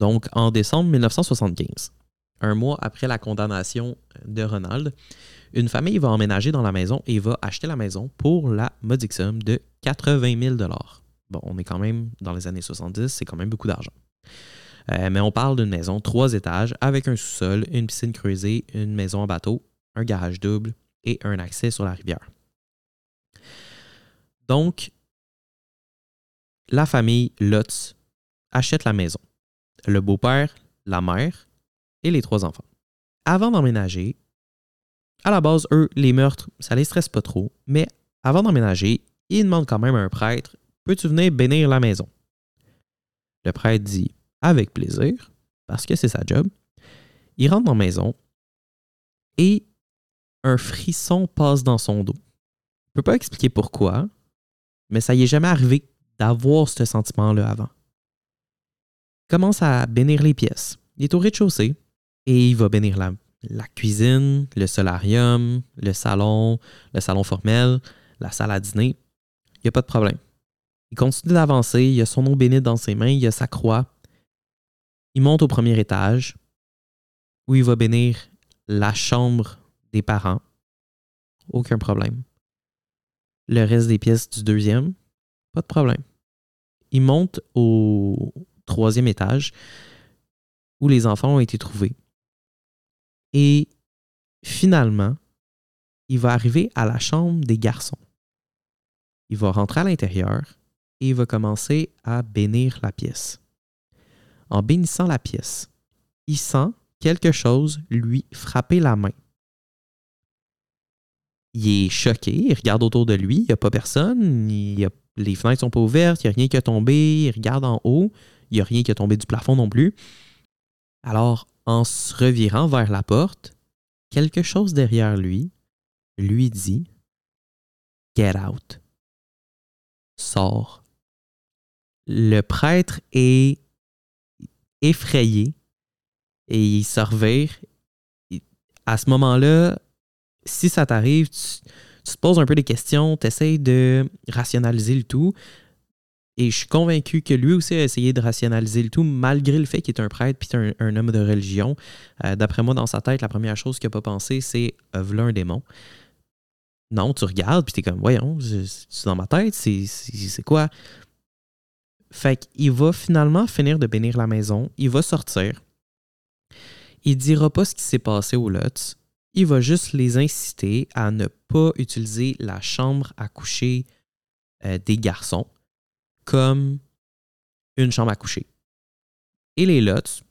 donc 0.00 0.26
en 0.32 0.50
décembre 0.50 0.90
1975, 0.90 1.92
un 2.40 2.54
mois 2.54 2.78
après 2.80 3.06
la 3.06 3.18
condamnation 3.18 3.96
de 4.24 4.42
Ronald, 4.42 4.92
une 5.52 5.68
famille 5.68 5.98
va 5.98 6.10
emménager 6.10 6.50
dans 6.50 6.62
la 6.62 6.72
maison 6.72 7.02
et 7.06 7.18
va 7.18 7.38
acheter 7.42 7.66
la 7.66 7.76
maison 7.76 8.10
pour 8.16 8.50
la 8.50 8.72
modique 8.82 9.12
somme 9.12 9.42
de 9.42 9.60
80 9.82 10.40
000 10.40 10.56
Bon, 11.30 11.40
on 11.42 11.56
est 11.58 11.64
quand 11.64 11.78
même 11.78 12.10
dans 12.20 12.32
les 12.32 12.46
années 12.46 12.60
70, 12.60 13.08
c'est 13.08 13.24
quand 13.24 13.36
même 13.36 13.48
beaucoup 13.48 13.68
d'argent. 13.68 13.92
Euh, 14.90 15.08
mais 15.10 15.20
on 15.20 15.32
parle 15.32 15.56
d'une 15.56 15.70
maison 15.70 16.00
trois 16.00 16.34
étages 16.34 16.74
avec 16.80 17.08
un 17.08 17.16
sous-sol, 17.16 17.64
une 17.70 17.86
piscine 17.86 18.12
creusée, 18.12 18.64
une 18.74 18.94
maison 18.94 19.20
en 19.20 19.26
bateau, 19.26 19.62
un 19.94 20.04
garage 20.04 20.40
double 20.40 20.74
et 21.04 21.18
un 21.22 21.38
accès 21.38 21.70
sur 21.70 21.84
la 21.84 21.92
rivière. 21.92 22.30
Donc, 24.48 24.90
la 26.70 26.86
famille 26.86 27.32
Lutz 27.40 27.94
achète 28.50 28.84
la 28.84 28.92
maison. 28.92 29.20
Le 29.86 30.00
beau-père, 30.00 30.54
la 30.86 31.00
mère 31.00 31.48
et 32.02 32.10
les 32.10 32.22
trois 32.22 32.44
enfants. 32.44 32.64
Avant 33.24 33.50
d'emménager, 33.50 34.16
à 35.24 35.30
la 35.30 35.40
base, 35.40 35.66
eux, 35.72 35.88
les 35.96 36.12
meurtres, 36.12 36.50
ça 36.58 36.74
les 36.74 36.84
stresse 36.84 37.08
pas 37.08 37.22
trop, 37.22 37.52
mais 37.66 37.86
avant 38.22 38.42
d'emménager, 38.42 39.02
ils 39.30 39.44
demandent 39.44 39.66
quand 39.66 39.78
même 39.78 39.94
à 39.94 40.00
un 40.00 40.10
prêtre 40.10 40.56
Peux-tu 40.84 41.08
venir 41.08 41.32
bénir 41.32 41.68
la 41.68 41.80
maison 41.80 42.06
Le 43.46 43.52
prêtre 43.52 43.84
dit 43.84 44.14
Avec 44.44 44.74
plaisir, 44.74 45.32
parce 45.66 45.86
que 45.86 45.96
c'est 45.96 46.08
sa 46.08 46.22
job. 46.26 46.46
Il 47.36 47.50
rentre 47.50 47.64
dans 47.64 47.72
la 47.72 47.78
maison 47.78 48.14
et 49.38 49.64
un 50.42 50.58
frisson 50.58 51.26
passe 51.26 51.64
dans 51.64 51.78
son 51.78 52.04
dos. 52.04 52.14
Je 52.14 52.90
ne 52.90 52.94
peux 52.96 53.02
pas 53.02 53.16
expliquer 53.16 53.48
pourquoi, 53.48 54.08
mais 54.90 55.00
ça 55.00 55.14
y 55.14 55.22
est 55.22 55.26
jamais 55.26 55.48
arrivé 55.48 55.84
d'avoir 56.18 56.68
ce 56.68 56.84
sentiment-là 56.84 57.48
avant 57.48 57.68
commence 59.28 59.62
à 59.62 59.86
bénir 59.86 60.22
les 60.22 60.34
pièces. 60.34 60.78
Il 60.96 61.04
est 61.04 61.14
au 61.14 61.18
rez-de-chaussée 61.18 61.74
et 62.26 62.50
il 62.50 62.56
va 62.56 62.68
bénir 62.68 62.96
la, 62.96 63.66
cuisine, 63.74 64.46
le 64.56 64.66
solarium, 64.66 65.62
le 65.76 65.92
salon, 65.92 66.58
le 66.92 67.00
salon 67.00 67.24
formel, 67.24 67.80
la 68.20 68.30
salle 68.30 68.50
à 68.50 68.60
dîner. 68.60 68.96
Il 69.56 69.60
n'y 69.64 69.68
a 69.68 69.72
pas 69.72 69.80
de 69.80 69.86
problème. 69.86 70.18
Il 70.90 70.96
continue 70.96 71.34
d'avancer, 71.34 71.82
il 71.84 72.00
a 72.00 72.06
son 72.06 72.24
eau 72.26 72.36
bénite 72.36 72.62
dans 72.62 72.76
ses 72.76 72.94
mains, 72.94 73.08
il 73.08 73.26
a 73.26 73.30
sa 73.30 73.46
croix. 73.46 73.86
Il 75.14 75.22
monte 75.22 75.42
au 75.42 75.48
premier 75.48 75.78
étage 75.78 76.36
où 77.46 77.54
il 77.54 77.64
va 77.64 77.76
bénir 77.76 78.18
la 78.66 78.94
chambre 78.94 79.58
des 79.92 80.02
parents. 80.02 80.40
Aucun 81.48 81.78
problème. 81.78 82.22
Le 83.46 83.64
reste 83.64 83.88
des 83.88 83.98
pièces 83.98 84.28
du 84.30 84.42
deuxième, 84.42 84.94
pas 85.52 85.60
de 85.60 85.66
problème. 85.66 86.02
Il 86.90 87.02
monte 87.02 87.40
au, 87.54 88.32
troisième 88.66 89.08
étage. 89.08 89.52
où 90.80 90.88
les 90.88 91.06
enfants 91.06 91.36
ont 91.36 91.40
été 91.40 91.56
trouvés. 91.56 91.96
Et 93.32 93.68
finalement, 94.44 95.16
il 96.08 96.18
va 96.18 96.32
arriver 96.32 96.70
à 96.74 96.84
la 96.84 96.98
chambre 96.98 97.44
des 97.44 97.58
garçons. 97.58 97.98
Il 99.30 99.38
va 99.38 99.50
rentrer 99.50 99.80
à 99.80 99.84
l'intérieur 99.84 100.58
et 101.00 101.08
il 101.08 101.14
va 101.14 101.26
commencer 101.26 101.90
à 102.02 102.22
bénir 102.22 102.80
la 102.82 102.92
pièce. 102.92 103.40
En 104.50 104.62
bénissant 104.62 105.06
la 105.06 105.18
pièce, 105.18 105.70
il 106.26 106.38
sent 106.38 106.68
quelque 107.00 107.32
chose 107.32 107.80
lui 107.90 108.24
frapper 108.32 108.80
la 108.80 108.96
main. 108.96 109.12
Il 111.54 111.68
est 111.68 111.88
choqué, 111.88 112.34
il 112.34 112.54
regarde 112.54 112.82
autour 112.82 113.06
de 113.06 113.14
lui, 113.14 113.36
il 113.36 113.46
n'y 113.46 113.52
a 113.52 113.56
pas 113.56 113.70
personne, 113.70 114.48
les 114.48 115.34
fenêtres 115.34 115.60
sont 115.60 115.70
pas 115.70 115.80
ouvertes, 115.80 116.24
il 116.24 116.26
n'y 116.26 116.32
a 116.32 116.34
rien 116.36 116.48
qui 116.48 116.56
a 116.56 116.62
tombé, 116.62 117.26
il 117.26 117.30
regarde 117.30 117.64
en 117.64 117.80
haut, 117.84 118.10
il 118.50 118.54
n'y 118.56 118.60
a 118.60 118.64
rien 118.64 118.82
qui 118.82 118.90
a 118.90 118.94
tombé 118.94 119.16
du 119.16 119.26
plafond 119.26 119.54
non 119.56 119.68
plus. 119.68 119.94
Alors, 121.02 121.46
en 121.66 121.84
se 121.84 122.14
revirant 122.14 122.66
vers 122.66 122.90
la 122.90 123.02
porte, 123.02 123.52
quelque 124.10 124.42
chose 124.42 124.74
derrière 124.74 125.16
lui 125.16 125.50
lui 126.18 126.50
dit 126.50 126.86
Get 128.16 128.36
out. 128.36 128.80
Sors. 130.16 130.84
Le 132.06 132.40
prêtre 132.42 133.00
est 133.12 133.63
effrayé 134.88 135.54
et 136.48 136.62
il 136.62 136.84
se 136.84 137.00
revire. 137.00 137.50
À 138.86 138.98
ce 138.98 139.08
moment-là, 139.10 139.78
si 140.44 140.68
ça 140.68 140.84
t'arrive, 140.84 141.30
tu, 141.30 142.12
te 142.12 142.18
poses 142.20 142.38
un 142.38 142.44
peu 142.44 142.54
des 142.54 142.64
questions, 142.64 143.16
tu 143.16 143.26
essaies 143.26 143.58
de 143.58 144.08
rationaliser 144.28 144.94
le 144.94 145.04
tout. 145.04 145.32
Et 146.36 146.50
je 146.50 146.56
suis 146.56 146.66
convaincu 146.66 147.22
que 147.22 147.32
lui 147.32 147.52
aussi 147.52 147.74
a 147.74 147.84
essayé 147.84 148.12
de 148.12 148.20
rationaliser 148.20 148.82
le 148.82 148.90
tout, 148.90 149.04
malgré 149.04 149.58
le 149.58 149.64
fait 149.64 149.80
qu'il 149.80 149.94
est 149.94 150.00
un 150.00 150.08
prêtre 150.08 150.38
puis 150.38 150.48
un, 150.80 150.96
homme 150.96 151.12
de 151.12 151.20
religion. 151.20 151.76
Euh, 152.24 152.34
d'après 152.34 152.62
moi, 152.62 152.74
dans 152.74 152.86
sa 152.86 153.00
tête, 153.00 153.22
la 153.22 153.28
première 153.28 153.56
chose 153.56 153.78
qu'il 153.78 153.86
n'a 153.86 153.92
pas 153.92 154.02
pensé, 154.02 154.40
c'est 154.40 154.74
euh, 154.96 155.02
voilà 155.02 155.22
un 155.24 155.32
démon. 155.32 155.62
Non, 156.90 157.14
tu 157.14 157.24
regardes, 157.24 157.64
puis 157.64 157.72
tu 157.72 157.80
es 157.80 157.82
comme, 157.82 158.00
voyons, 158.00 158.38
c'est 158.40 159.06
dans 159.06 159.16
ma 159.16 159.26
tête, 159.26 159.54
c'est 159.54 160.42
quoi? 160.44 160.68
Fait 162.14 162.36
qu'il 162.36 162.70
va 162.70 162.92
finalement 162.92 163.48
finir 163.48 163.80
de 163.80 163.88
bénir 163.88 164.16
la 164.16 164.28
maison, 164.28 164.70
il 164.78 164.88
va 164.88 165.02
sortir. 165.02 165.64
Il 167.02 167.16
dira 167.16 167.50
pas 167.50 167.64
ce 167.64 167.74
qui 167.74 167.82
s'est 167.82 167.98
passé 167.98 168.36
au 168.36 168.48
Lutz. 168.48 168.94
Il 169.34 169.46
va 169.46 169.60
juste 169.60 169.94
les 169.94 170.16
inciter 170.16 170.88
à 170.94 171.10
ne 171.10 171.26
pas 171.26 171.72
utiliser 171.74 172.36
la 172.38 172.60
chambre 172.60 173.12
à 173.16 173.26
coucher 173.26 173.84
euh, 174.64 174.78
des 174.86 174.96
garçons 174.96 175.48
comme 176.24 176.78
une 177.76 177.90
chambre 177.90 178.12
à 178.12 178.16
coucher. 178.16 178.46
Et 179.56 179.66
les 179.66 179.80
Lutz, 179.80 180.22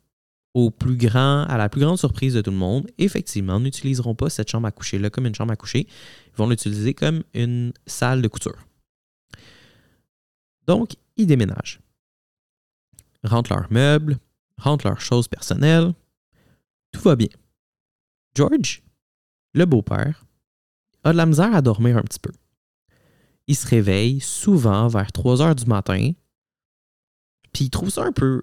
au 0.54 0.72
plus 0.72 0.96
grand, 0.96 1.44
à 1.44 1.58
la 1.58 1.68
plus 1.68 1.82
grande 1.82 2.00
surprise 2.00 2.34
de 2.34 2.40
tout 2.42 2.52
le 2.52 2.56
monde, 2.56 2.90
effectivement, 2.98 3.60
n'utiliseront 3.60 4.16
pas 4.16 4.30
cette 4.30 4.50
chambre 4.50 4.68
à 4.68 4.72
coucher-là 4.72 5.10
comme 5.10 5.26
une 5.26 5.36
chambre 5.36 5.52
à 5.52 5.58
coucher. 5.58 5.86
Ils 6.28 6.38
vont 6.38 6.48
l'utiliser 6.48 6.94
comme 6.94 7.24
une 7.34 7.74
salle 7.86 8.22
de 8.22 8.30
couture. 8.30 8.58
Donc, 10.68 10.94
ils 11.18 11.28
déménagent. 11.28 11.80
Rentrent 13.24 13.54
leurs 13.54 13.72
meubles, 13.72 14.18
rentrent 14.58 14.88
leurs 14.88 15.02
choses 15.02 15.28
personnelles. 15.28 15.94
Tout 16.92 17.02
va 17.02 17.16
bien. 17.16 17.30
George, 18.36 18.84
le 19.54 19.66
beau-père, 19.66 20.26
a 21.04 21.12
de 21.12 21.18
la 21.18 21.26
misère 21.26 21.54
à 21.54 21.62
dormir 21.62 21.98
un 21.98 22.02
petit 22.02 22.20
peu. 22.20 22.32
Il 23.48 23.56
se 23.56 23.68
réveille 23.68 24.22
souvent 24.22 24.88
vers 24.88 25.12
3 25.12 25.42
heures 25.42 25.56
du 25.56 25.66
matin, 25.66 26.12
puis 27.52 27.66
il 27.66 27.70
trouve 27.70 27.90
ça 27.90 28.06
un 28.06 28.12
peu, 28.12 28.42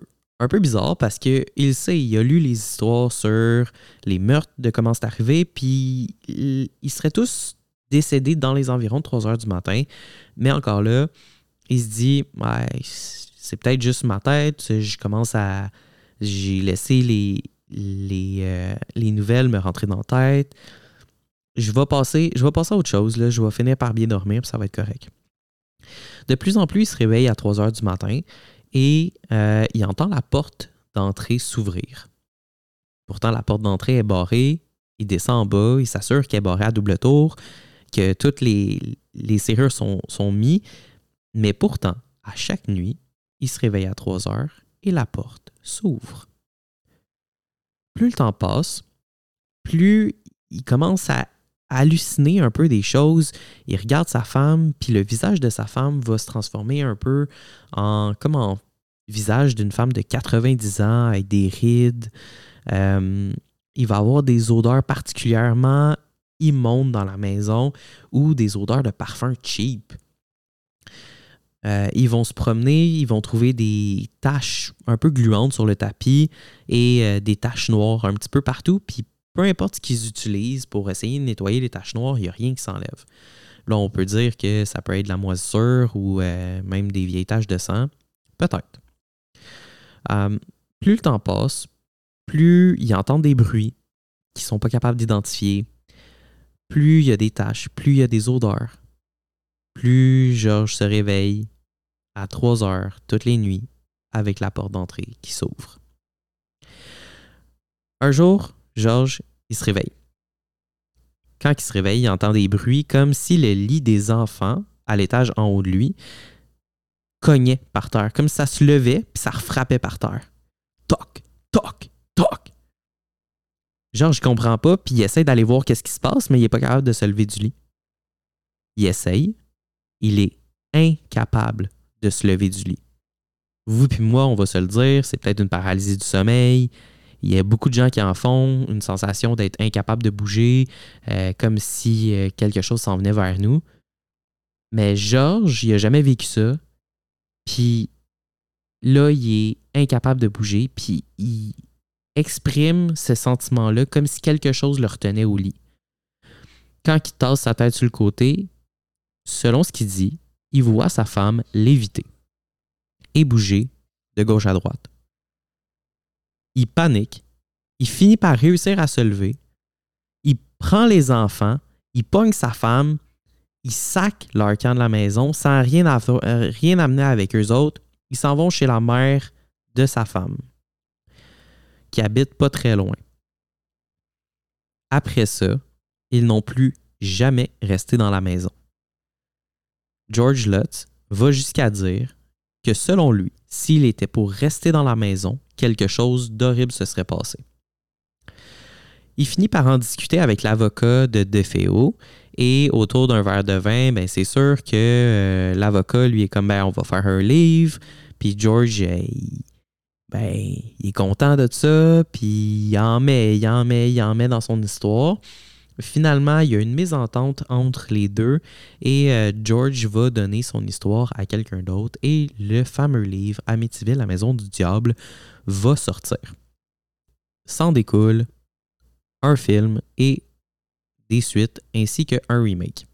bizarre 0.61 0.97
parce 0.97 1.19
qu'il 1.19 1.75
sait, 1.75 2.01
il 2.01 2.17
a 2.19 2.23
lu 2.23 2.39
les 2.39 2.53
histoires 2.53 3.11
sur 3.11 3.71
les 4.05 4.19
meurtres 4.19 4.53
de 4.59 4.71
comment 4.71 4.95
c'est 4.95 5.05
arrivé, 5.05 5.45
puis 5.45 6.17
ils 6.29 6.91
seraient 6.91 7.11
tous 7.11 7.57
décédés 7.91 8.37
dans 8.37 8.55
les 8.55 8.71
environs 8.71 8.99
de 8.99 9.03
3 9.03 9.27
heures 9.27 9.39
du 9.39 9.47
matin. 9.47 9.83
Mais 10.37 10.53
encore 10.53 10.83
là, 10.83 11.09
il 11.71 11.81
se 11.81 11.89
dit, 11.89 12.25
ouais, 12.37 12.67
c'est 12.83 13.57
peut-être 13.57 13.81
juste 13.81 14.05
ma 14.05 14.21
tête, 14.21 14.81
je 14.81 14.99
commence 14.99 15.35
à. 15.35 15.71
J'ai 16.21 16.61
laissé 16.61 17.01
les, 17.01 17.43
les, 17.71 18.41
euh, 18.43 18.75
les 18.95 19.11
nouvelles 19.11 19.49
me 19.49 19.59
rentrer 19.59 19.87
dans 19.87 19.97
la 19.97 20.05
tête. 20.05 20.55
Je 21.57 21.73
vais 21.73 21.87
passer, 21.87 22.31
je 22.37 22.45
vais 22.45 22.51
passer 22.51 22.75
à 22.75 22.77
autre 22.77 22.91
chose, 22.91 23.17
là. 23.17 23.31
je 23.31 23.41
vais 23.41 23.51
finir 23.51 23.77
par 23.77 23.95
bien 23.95 24.07
dormir, 24.07 24.43
puis 24.43 24.51
ça 24.51 24.59
va 24.59 24.67
être 24.67 24.75
correct. 24.75 25.09
De 26.29 26.35
plus 26.35 26.59
en 26.59 26.67
plus, 26.67 26.83
il 26.83 26.87
se 26.87 26.97
réveille 26.97 27.29
à 27.29 27.35
3 27.35 27.61
heures 27.61 27.73
du 27.73 27.83
matin 27.83 28.21
et 28.73 29.15
euh, 29.33 29.65
il 29.75 29.85
entend 29.85 30.09
la 30.09 30.23
porte 30.23 30.71
d'entrée 30.95 31.39
s'ouvrir. 31.39 32.09
Pourtant, 33.07 33.31
la 33.31 33.43
porte 33.43 33.63
d'entrée 33.63 33.97
est 33.97 34.03
barrée. 34.03 34.61
Il 34.99 35.07
descend 35.07 35.43
en 35.43 35.47
bas, 35.47 35.77
il 35.81 35.87
s'assure 35.87 36.27
qu'elle 36.27 36.39
est 36.39 36.43
barrée 36.43 36.65
à 36.65 36.71
double 36.71 36.99
tour, 36.99 37.37
que 37.93 38.13
toutes 38.13 38.43
les, 38.43 38.79
les 39.15 39.39
serrures 39.39 39.73
sont, 39.73 40.01
sont 40.09 40.31
mises. 40.31 40.61
Mais 41.35 41.53
pourtant, 41.53 41.97
à 42.23 42.35
chaque 42.35 42.69
nuit, 42.69 42.99
il 43.41 43.49
se 43.49 43.61
réveille 43.61 43.87
à 43.87 43.95
3 43.95 44.29
heures 44.29 44.63
et 44.83 44.91
la 44.91 45.07
porte 45.07 45.53
s'ouvre. 45.63 46.29
Plus 47.95 48.07
le 48.07 48.13
temps 48.13 48.33
passe, 48.33 48.83
plus 49.63 50.15
il 50.51 50.65
commence 50.65 51.11
à 51.11 51.29
halluciner 51.69 52.41
un 52.41 52.51
peu 52.51 52.69
des 52.69 52.83
choses. 52.83 53.33
Il 53.67 53.77
regarde 53.77 54.09
sa 54.09 54.23
femme, 54.23 54.73
puis 54.79 54.93
le 54.93 55.03
visage 55.03 55.41
de 55.41 55.51
sa 55.51 55.67
femme 55.67 56.01
va 56.01 56.19
se 56.19 56.27
transformer 56.27 56.83
un 56.83 56.97
peu 56.97 57.29
en 57.73 58.15
comme 58.19 58.37
en 58.37 58.59
visage 59.09 59.55
d'une 59.55 59.73
femme 59.73 59.93
de 59.93 60.03
90 60.03 60.81
ans 60.81 61.07
avec 61.07 61.29
des 61.29 61.49
rides. 61.49 62.11
Euh, 62.73 63.33
il 63.75 63.87
va 63.87 63.97
avoir 63.97 64.23
des 64.23 64.51
odeurs 64.51 64.83
particulièrement 64.83 65.97
immondes 66.41 66.93
dans 66.93 67.05
la 67.05 67.17
maison 67.17 67.73
ou 68.13 68.35
des 68.35 68.57
odeurs 68.57 68.83
de 68.83 68.91
parfum 68.91 69.35
cheap. 69.43 69.93
Euh, 71.67 71.89
ils 71.93 72.09
vont 72.09 72.25
se 72.25 72.33
promener, 72.33 72.87
ils 72.87 73.05
vont 73.07 73.21
trouver 73.21 73.53
des 73.53 74.09
taches 74.21 74.73
un 74.87 74.97
peu 74.97 75.11
gluantes 75.11 75.53
sur 75.53 75.67
le 75.67 75.77
tapis 75.77 76.31
et 76.69 77.01
euh, 77.03 77.21
des 77.21 77.37
taches 77.37 77.69
noires 77.69 78.05
un 78.07 78.15
petit 78.15 78.31
peu 78.31 78.41
partout. 78.41 78.81
Puis 78.81 79.05
peu 79.35 79.43
importe 79.43 79.77
ce 79.77 79.81
qu'ils 79.81 80.09
utilisent 80.09 80.67
pour 80.67 80.91
essayer 80.91 81.19
de 81.19 81.25
nettoyer 81.25 81.61
les 81.61 81.71
taches 81.71 81.95
noires, 81.95 82.19
il 82.19 82.23
n'y 82.23 82.29
a 82.29 82.33
rien 82.33 82.55
qui 82.55 82.63
s'enlève. 82.63 83.05
Là, 83.67 83.77
on 83.77 83.91
peut 83.91 84.07
dire 84.07 84.37
que 84.37 84.65
ça 84.65 84.81
peut 84.81 84.95
être 84.95 85.05
de 85.05 85.11
la 85.11 85.19
moisissure 85.19 85.93
ou 85.95 86.21
euh, 86.21 86.63
même 86.65 86.91
des 86.91 87.05
vieilles 87.05 87.27
taches 87.27 87.47
de 87.47 87.59
sang. 87.59 87.89
Peut-être. 88.39 88.81
plus 90.81 90.93
le 90.93 90.99
temps 90.99 91.19
passe, 91.19 91.67
plus 92.25 92.75
ils 92.81 92.95
entendent 92.95 93.23
des 93.23 93.35
bruits 93.35 93.75
qu'ils 94.35 94.45
ne 94.45 94.49
sont 94.49 94.59
pas 94.59 94.71
capables 94.71 94.97
d'identifier, 94.97 95.67
plus 96.69 97.01
il 97.01 97.07
y 97.07 97.13
a 97.13 97.19
des 97.19 97.31
taches, 97.31 97.69
plus 97.69 97.93
il 97.93 97.99
y 97.99 98.03
a 98.03 98.07
des 98.07 98.31
odeurs, 98.31 98.80
plus 99.75 100.35
Georges 100.35 100.75
se 100.75 100.85
réveille 100.85 101.49
à 102.15 102.27
3 102.27 102.65
heures 102.65 103.01
toutes 103.07 103.25
les 103.25 103.37
nuits 103.37 103.69
avec 104.13 104.41
la 104.41 104.51
porte 104.51 104.73
d'entrée 104.73 105.17
qui 105.23 105.33
s'ouvre. 105.33 105.79
Un 108.01 108.13
jour, 108.13 108.55
Georges, 108.77 109.23
il 109.49 109.57
se 109.57 109.65
réveille. 109.65 109.93
Quand 111.41 111.53
il 111.59 111.63
se 111.63 111.73
réveille, 111.73 112.03
il 112.03 112.09
entend 112.09 112.33
des 112.33 112.49
bruits 112.49 112.85
comme 112.85 113.15
si 113.15 113.39
le 113.39 113.53
lit 113.53 113.81
des 113.81 114.11
enfants, 114.11 114.65
à 114.87 114.97
l'étage 114.97 115.33
en 115.37 115.45
haut 115.45 115.63
de 115.63 115.71
lui, 115.71 115.95
cognait 117.21 117.61
par 117.73 117.91
terre, 117.91 118.13
comme 118.13 118.29
si 118.29 118.37
ça 118.37 118.47
se 118.47 118.65
levait 118.65 119.05
puis 119.13 119.23
ça 119.23 119.31
refrappait 119.31 119.79
par 119.79 119.99
terre. 119.99 120.33
Toc, 120.89 121.23
toc, 121.53 121.91
toc. 122.15 122.53
Georges 123.93 124.21
ne 124.21 124.25
comprend 124.25 124.59
pas, 124.59 124.77
puis 124.77 124.95
il 124.95 125.03
essaie 125.03 125.25
d'aller 125.25 125.45
voir 125.45 125.65
qu'est-ce 125.65 125.83
qui 125.83 125.93
se 125.93 126.01
passe, 126.01 126.31
mais 126.31 126.39
il 126.39 126.43
n'est 126.43 126.49
pas 126.49 126.61
capable 126.61 126.87
de 126.87 126.93
se 126.93 127.05
lever 127.05 127.27
du 127.27 127.41
lit. 127.41 127.55
Il 128.77 128.87
essaye, 128.87 129.37
il 130.01 130.19
est 130.19 130.37
incapable 130.73 131.71
de 132.03 132.11
se 132.11 132.27
lever 132.27 132.49
du 132.49 132.63
lit. 132.65 132.79
Vous 133.67 133.89
puis 133.89 134.03
moi, 134.03 134.27
on 134.27 134.35
va 134.35 134.47
se 134.47 134.59
le 134.59 134.67
dire, 134.67 135.05
c'est 135.05 135.17
peut-être 135.17 135.41
une 135.41 135.49
paralysie 135.49 135.97
du 135.97 136.05
sommeil. 136.05 136.71
Il 137.23 137.33
y 137.33 137.39
a 137.39 137.43
beaucoup 137.43 137.69
de 137.69 137.75
gens 137.75 137.91
qui 137.91 138.01
en 138.01 138.15
font, 138.15 138.67
une 138.69 138.81
sensation 138.81 139.37
d'être 139.37 139.61
incapable 139.61 140.03
de 140.03 140.11
bouger, 140.11 140.67
euh, 141.09 141.33
comme 141.39 141.59
si 141.59 142.15
euh, 142.15 142.31
quelque 142.35 142.63
chose 142.63 142.81
s'en 142.81 142.97
venait 142.97 143.13
vers 143.13 143.39
nous. 143.39 143.61
Mais 144.73 144.97
Georges, 144.97 145.65
il 145.65 145.71
n'a 145.71 145.79
jamais 145.79 146.03
vécu 146.03 146.25
ça. 146.25 146.55
Puis 147.45 147.91
là, 148.83 149.11
il 149.11 149.51
est 149.51 149.59
incapable 149.75 150.21
de 150.21 150.29
bouger, 150.29 150.69
puis 150.69 151.05
il 151.19 151.53
exprime 152.17 152.97
ce 152.97 153.15
sentiment-là 153.15 153.87
comme 153.87 154.07
si 154.07 154.21
quelque 154.21 154.53
chose 154.53 154.81
le 154.81 154.87
retenait 154.87 155.25
au 155.25 155.37
lit. 155.37 155.55
Quand 156.85 156.99
il 157.07 157.13
tasse 157.13 157.43
sa 157.43 157.55
tête 157.55 157.75
sur 157.75 157.85
le 157.85 157.91
côté, 157.91 158.49
selon 159.31 159.63
ce 159.63 159.73
qu'il 159.73 159.87
dit, 159.87 160.19
il 160.53 160.63
voit 160.63 160.89
sa 160.89 161.05
femme 161.05 161.43
léviter 161.55 162.05
et 163.15 163.25
bouger 163.25 163.69
de 164.17 164.23
gauche 164.25 164.47
à 164.47 164.53
droite. 164.53 164.87
Il 166.55 166.67
panique, 166.67 167.25
il 167.79 167.89
finit 167.89 168.17
par 168.17 168.37
réussir 168.37 168.79
à 168.79 168.87
se 168.87 169.01
lever, 169.01 169.37
il 170.25 170.37
prend 170.59 170.87
les 170.87 171.11
enfants, 171.11 171.59
il 171.95 172.05
pogne 172.05 172.33
sa 172.33 172.51
femme, 172.51 172.99
il 173.63 173.73
sac 173.73 174.29
leur 174.35 174.57
camp 174.59 174.75
de 174.75 174.81
la 174.81 174.89
maison 174.89 175.33
sans 175.33 175.63
rien, 175.63 175.87
euh, 175.87 176.51
rien 176.51 176.79
amener 176.79 177.03
avec 177.03 177.35
eux 177.37 177.53
autres. 177.53 177.81
Ils 178.11 178.17
s'en 178.17 178.35
vont 178.35 178.51
chez 178.51 178.67
la 178.67 178.81
mère 178.81 179.31
de 179.75 179.87
sa 179.87 180.05
femme. 180.05 180.37
qui 181.93 182.01
habite 182.01 182.35
pas 182.35 182.51
très 182.51 182.77
loin. 182.77 182.95
Après 184.91 185.27
ça, 185.27 185.59
ils 186.13 186.25
n'ont 186.25 186.43
plus 186.43 186.73
jamais 187.01 187.51
resté 187.63 187.97
dans 187.97 188.11
la 188.11 188.21
maison. 188.21 188.51
George 190.11 190.47
Lutz 190.47 190.87
va 191.11 191.31
jusqu'à 191.31 191.71
dire 191.71 192.17
que 192.65 192.75
selon 192.75 193.13
lui, 193.13 193.33
s'il 193.47 193.85
était 193.85 194.07
pour 194.07 194.31
rester 194.31 194.73
dans 194.73 194.83
la 194.83 194.97
maison, 194.97 195.39
quelque 195.57 195.87
chose 195.87 196.31
d'horrible 196.33 196.73
se 196.73 196.85
serait 196.85 197.05
passé. 197.05 197.39
Il 199.17 199.27
finit 199.27 199.49
par 199.49 199.67
en 199.67 199.79
discuter 199.79 200.19
avec 200.19 200.43
l'avocat 200.43 201.07
de 201.07 201.25
DeFeo 201.25 201.97
et 202.37 202.71
autour 202.73 203.09
d'un 203.09 203.23
verre 203.23 203.45
de 203.45 203.55
vin, 203.55 203.93
ben 203.93 204.07
c'est 204.09 204.25
sûr 204.25 204.63
que 204.63 204.71
euh, 204.75 205.55
l'avocat 205.55 206.09
lui 206.09 206.23
est 206.23 206.29
comme 206.29 206.49
ben 206.49 206.65
on 206.65 206.71
va 206.71 206.85
faire 206.85 207.07
un 207.07 207.21
livre, 207.21 207.79
puis 208.19 208.35
George 208.39 208.83
euh, 208.83 209.03
ben 210.11 210.33
il 210.33 210.89
est 210.89 210.93
content 210.93 211.37
de 211.37 211.49
ça, 211.51 212.03
puis 212.13 212.69
il 212.71 212.79
en 212.79 213.01
met, 213.01 213.37
il 213.37 213.47
en 213.47 213.65
met, 213.65 213.93
il 213.93 214.01
en 214.03 214.15
met 214.15 214.29
dans 214.29 214.41
son 214.41 214.63
histoire. 214.63 215.19
Finalement, 215.81 216.41
il 216.41 216.51
y 216.51 216.57
a 216.57 216.61
une 216.61 216.75
mésentente 216.75 217.45
entre 217.49 217.87
les 217.91 218.09
deux 218.09 218.41
et 218.83 219.13
euh, 219.13 219.33
George 219.43 219.87
va 219.87 220.11
donner 220.11 220.43
son 220.43 220.67
histoire 220.67 221.13
à 221.17 221.27
quelqu'un 221.27 221.63
d'autre 221.63 221.99
et 222.03 222.29
le 222.39 222.65
fameux 222.65 223.03
livre 223.03 223.41
Amityville, 223.47 223.99
la 223.99 224.07
maison 224.07 224.35
du 224.35 224.49
diable, 224.49 224.95
va 225.47 225.77
sortir. 225.77 226.19
S'en 227.47 227.73
découle 227.73 228.27
un 229.23 229.37
film 229.37 229.81
et 229.99 230.23
des 231.09 231.21
suites 231.21 231.61
ainsi 231.75 232.07
qu'un 232.07 232.21
remake. 232.29 232.87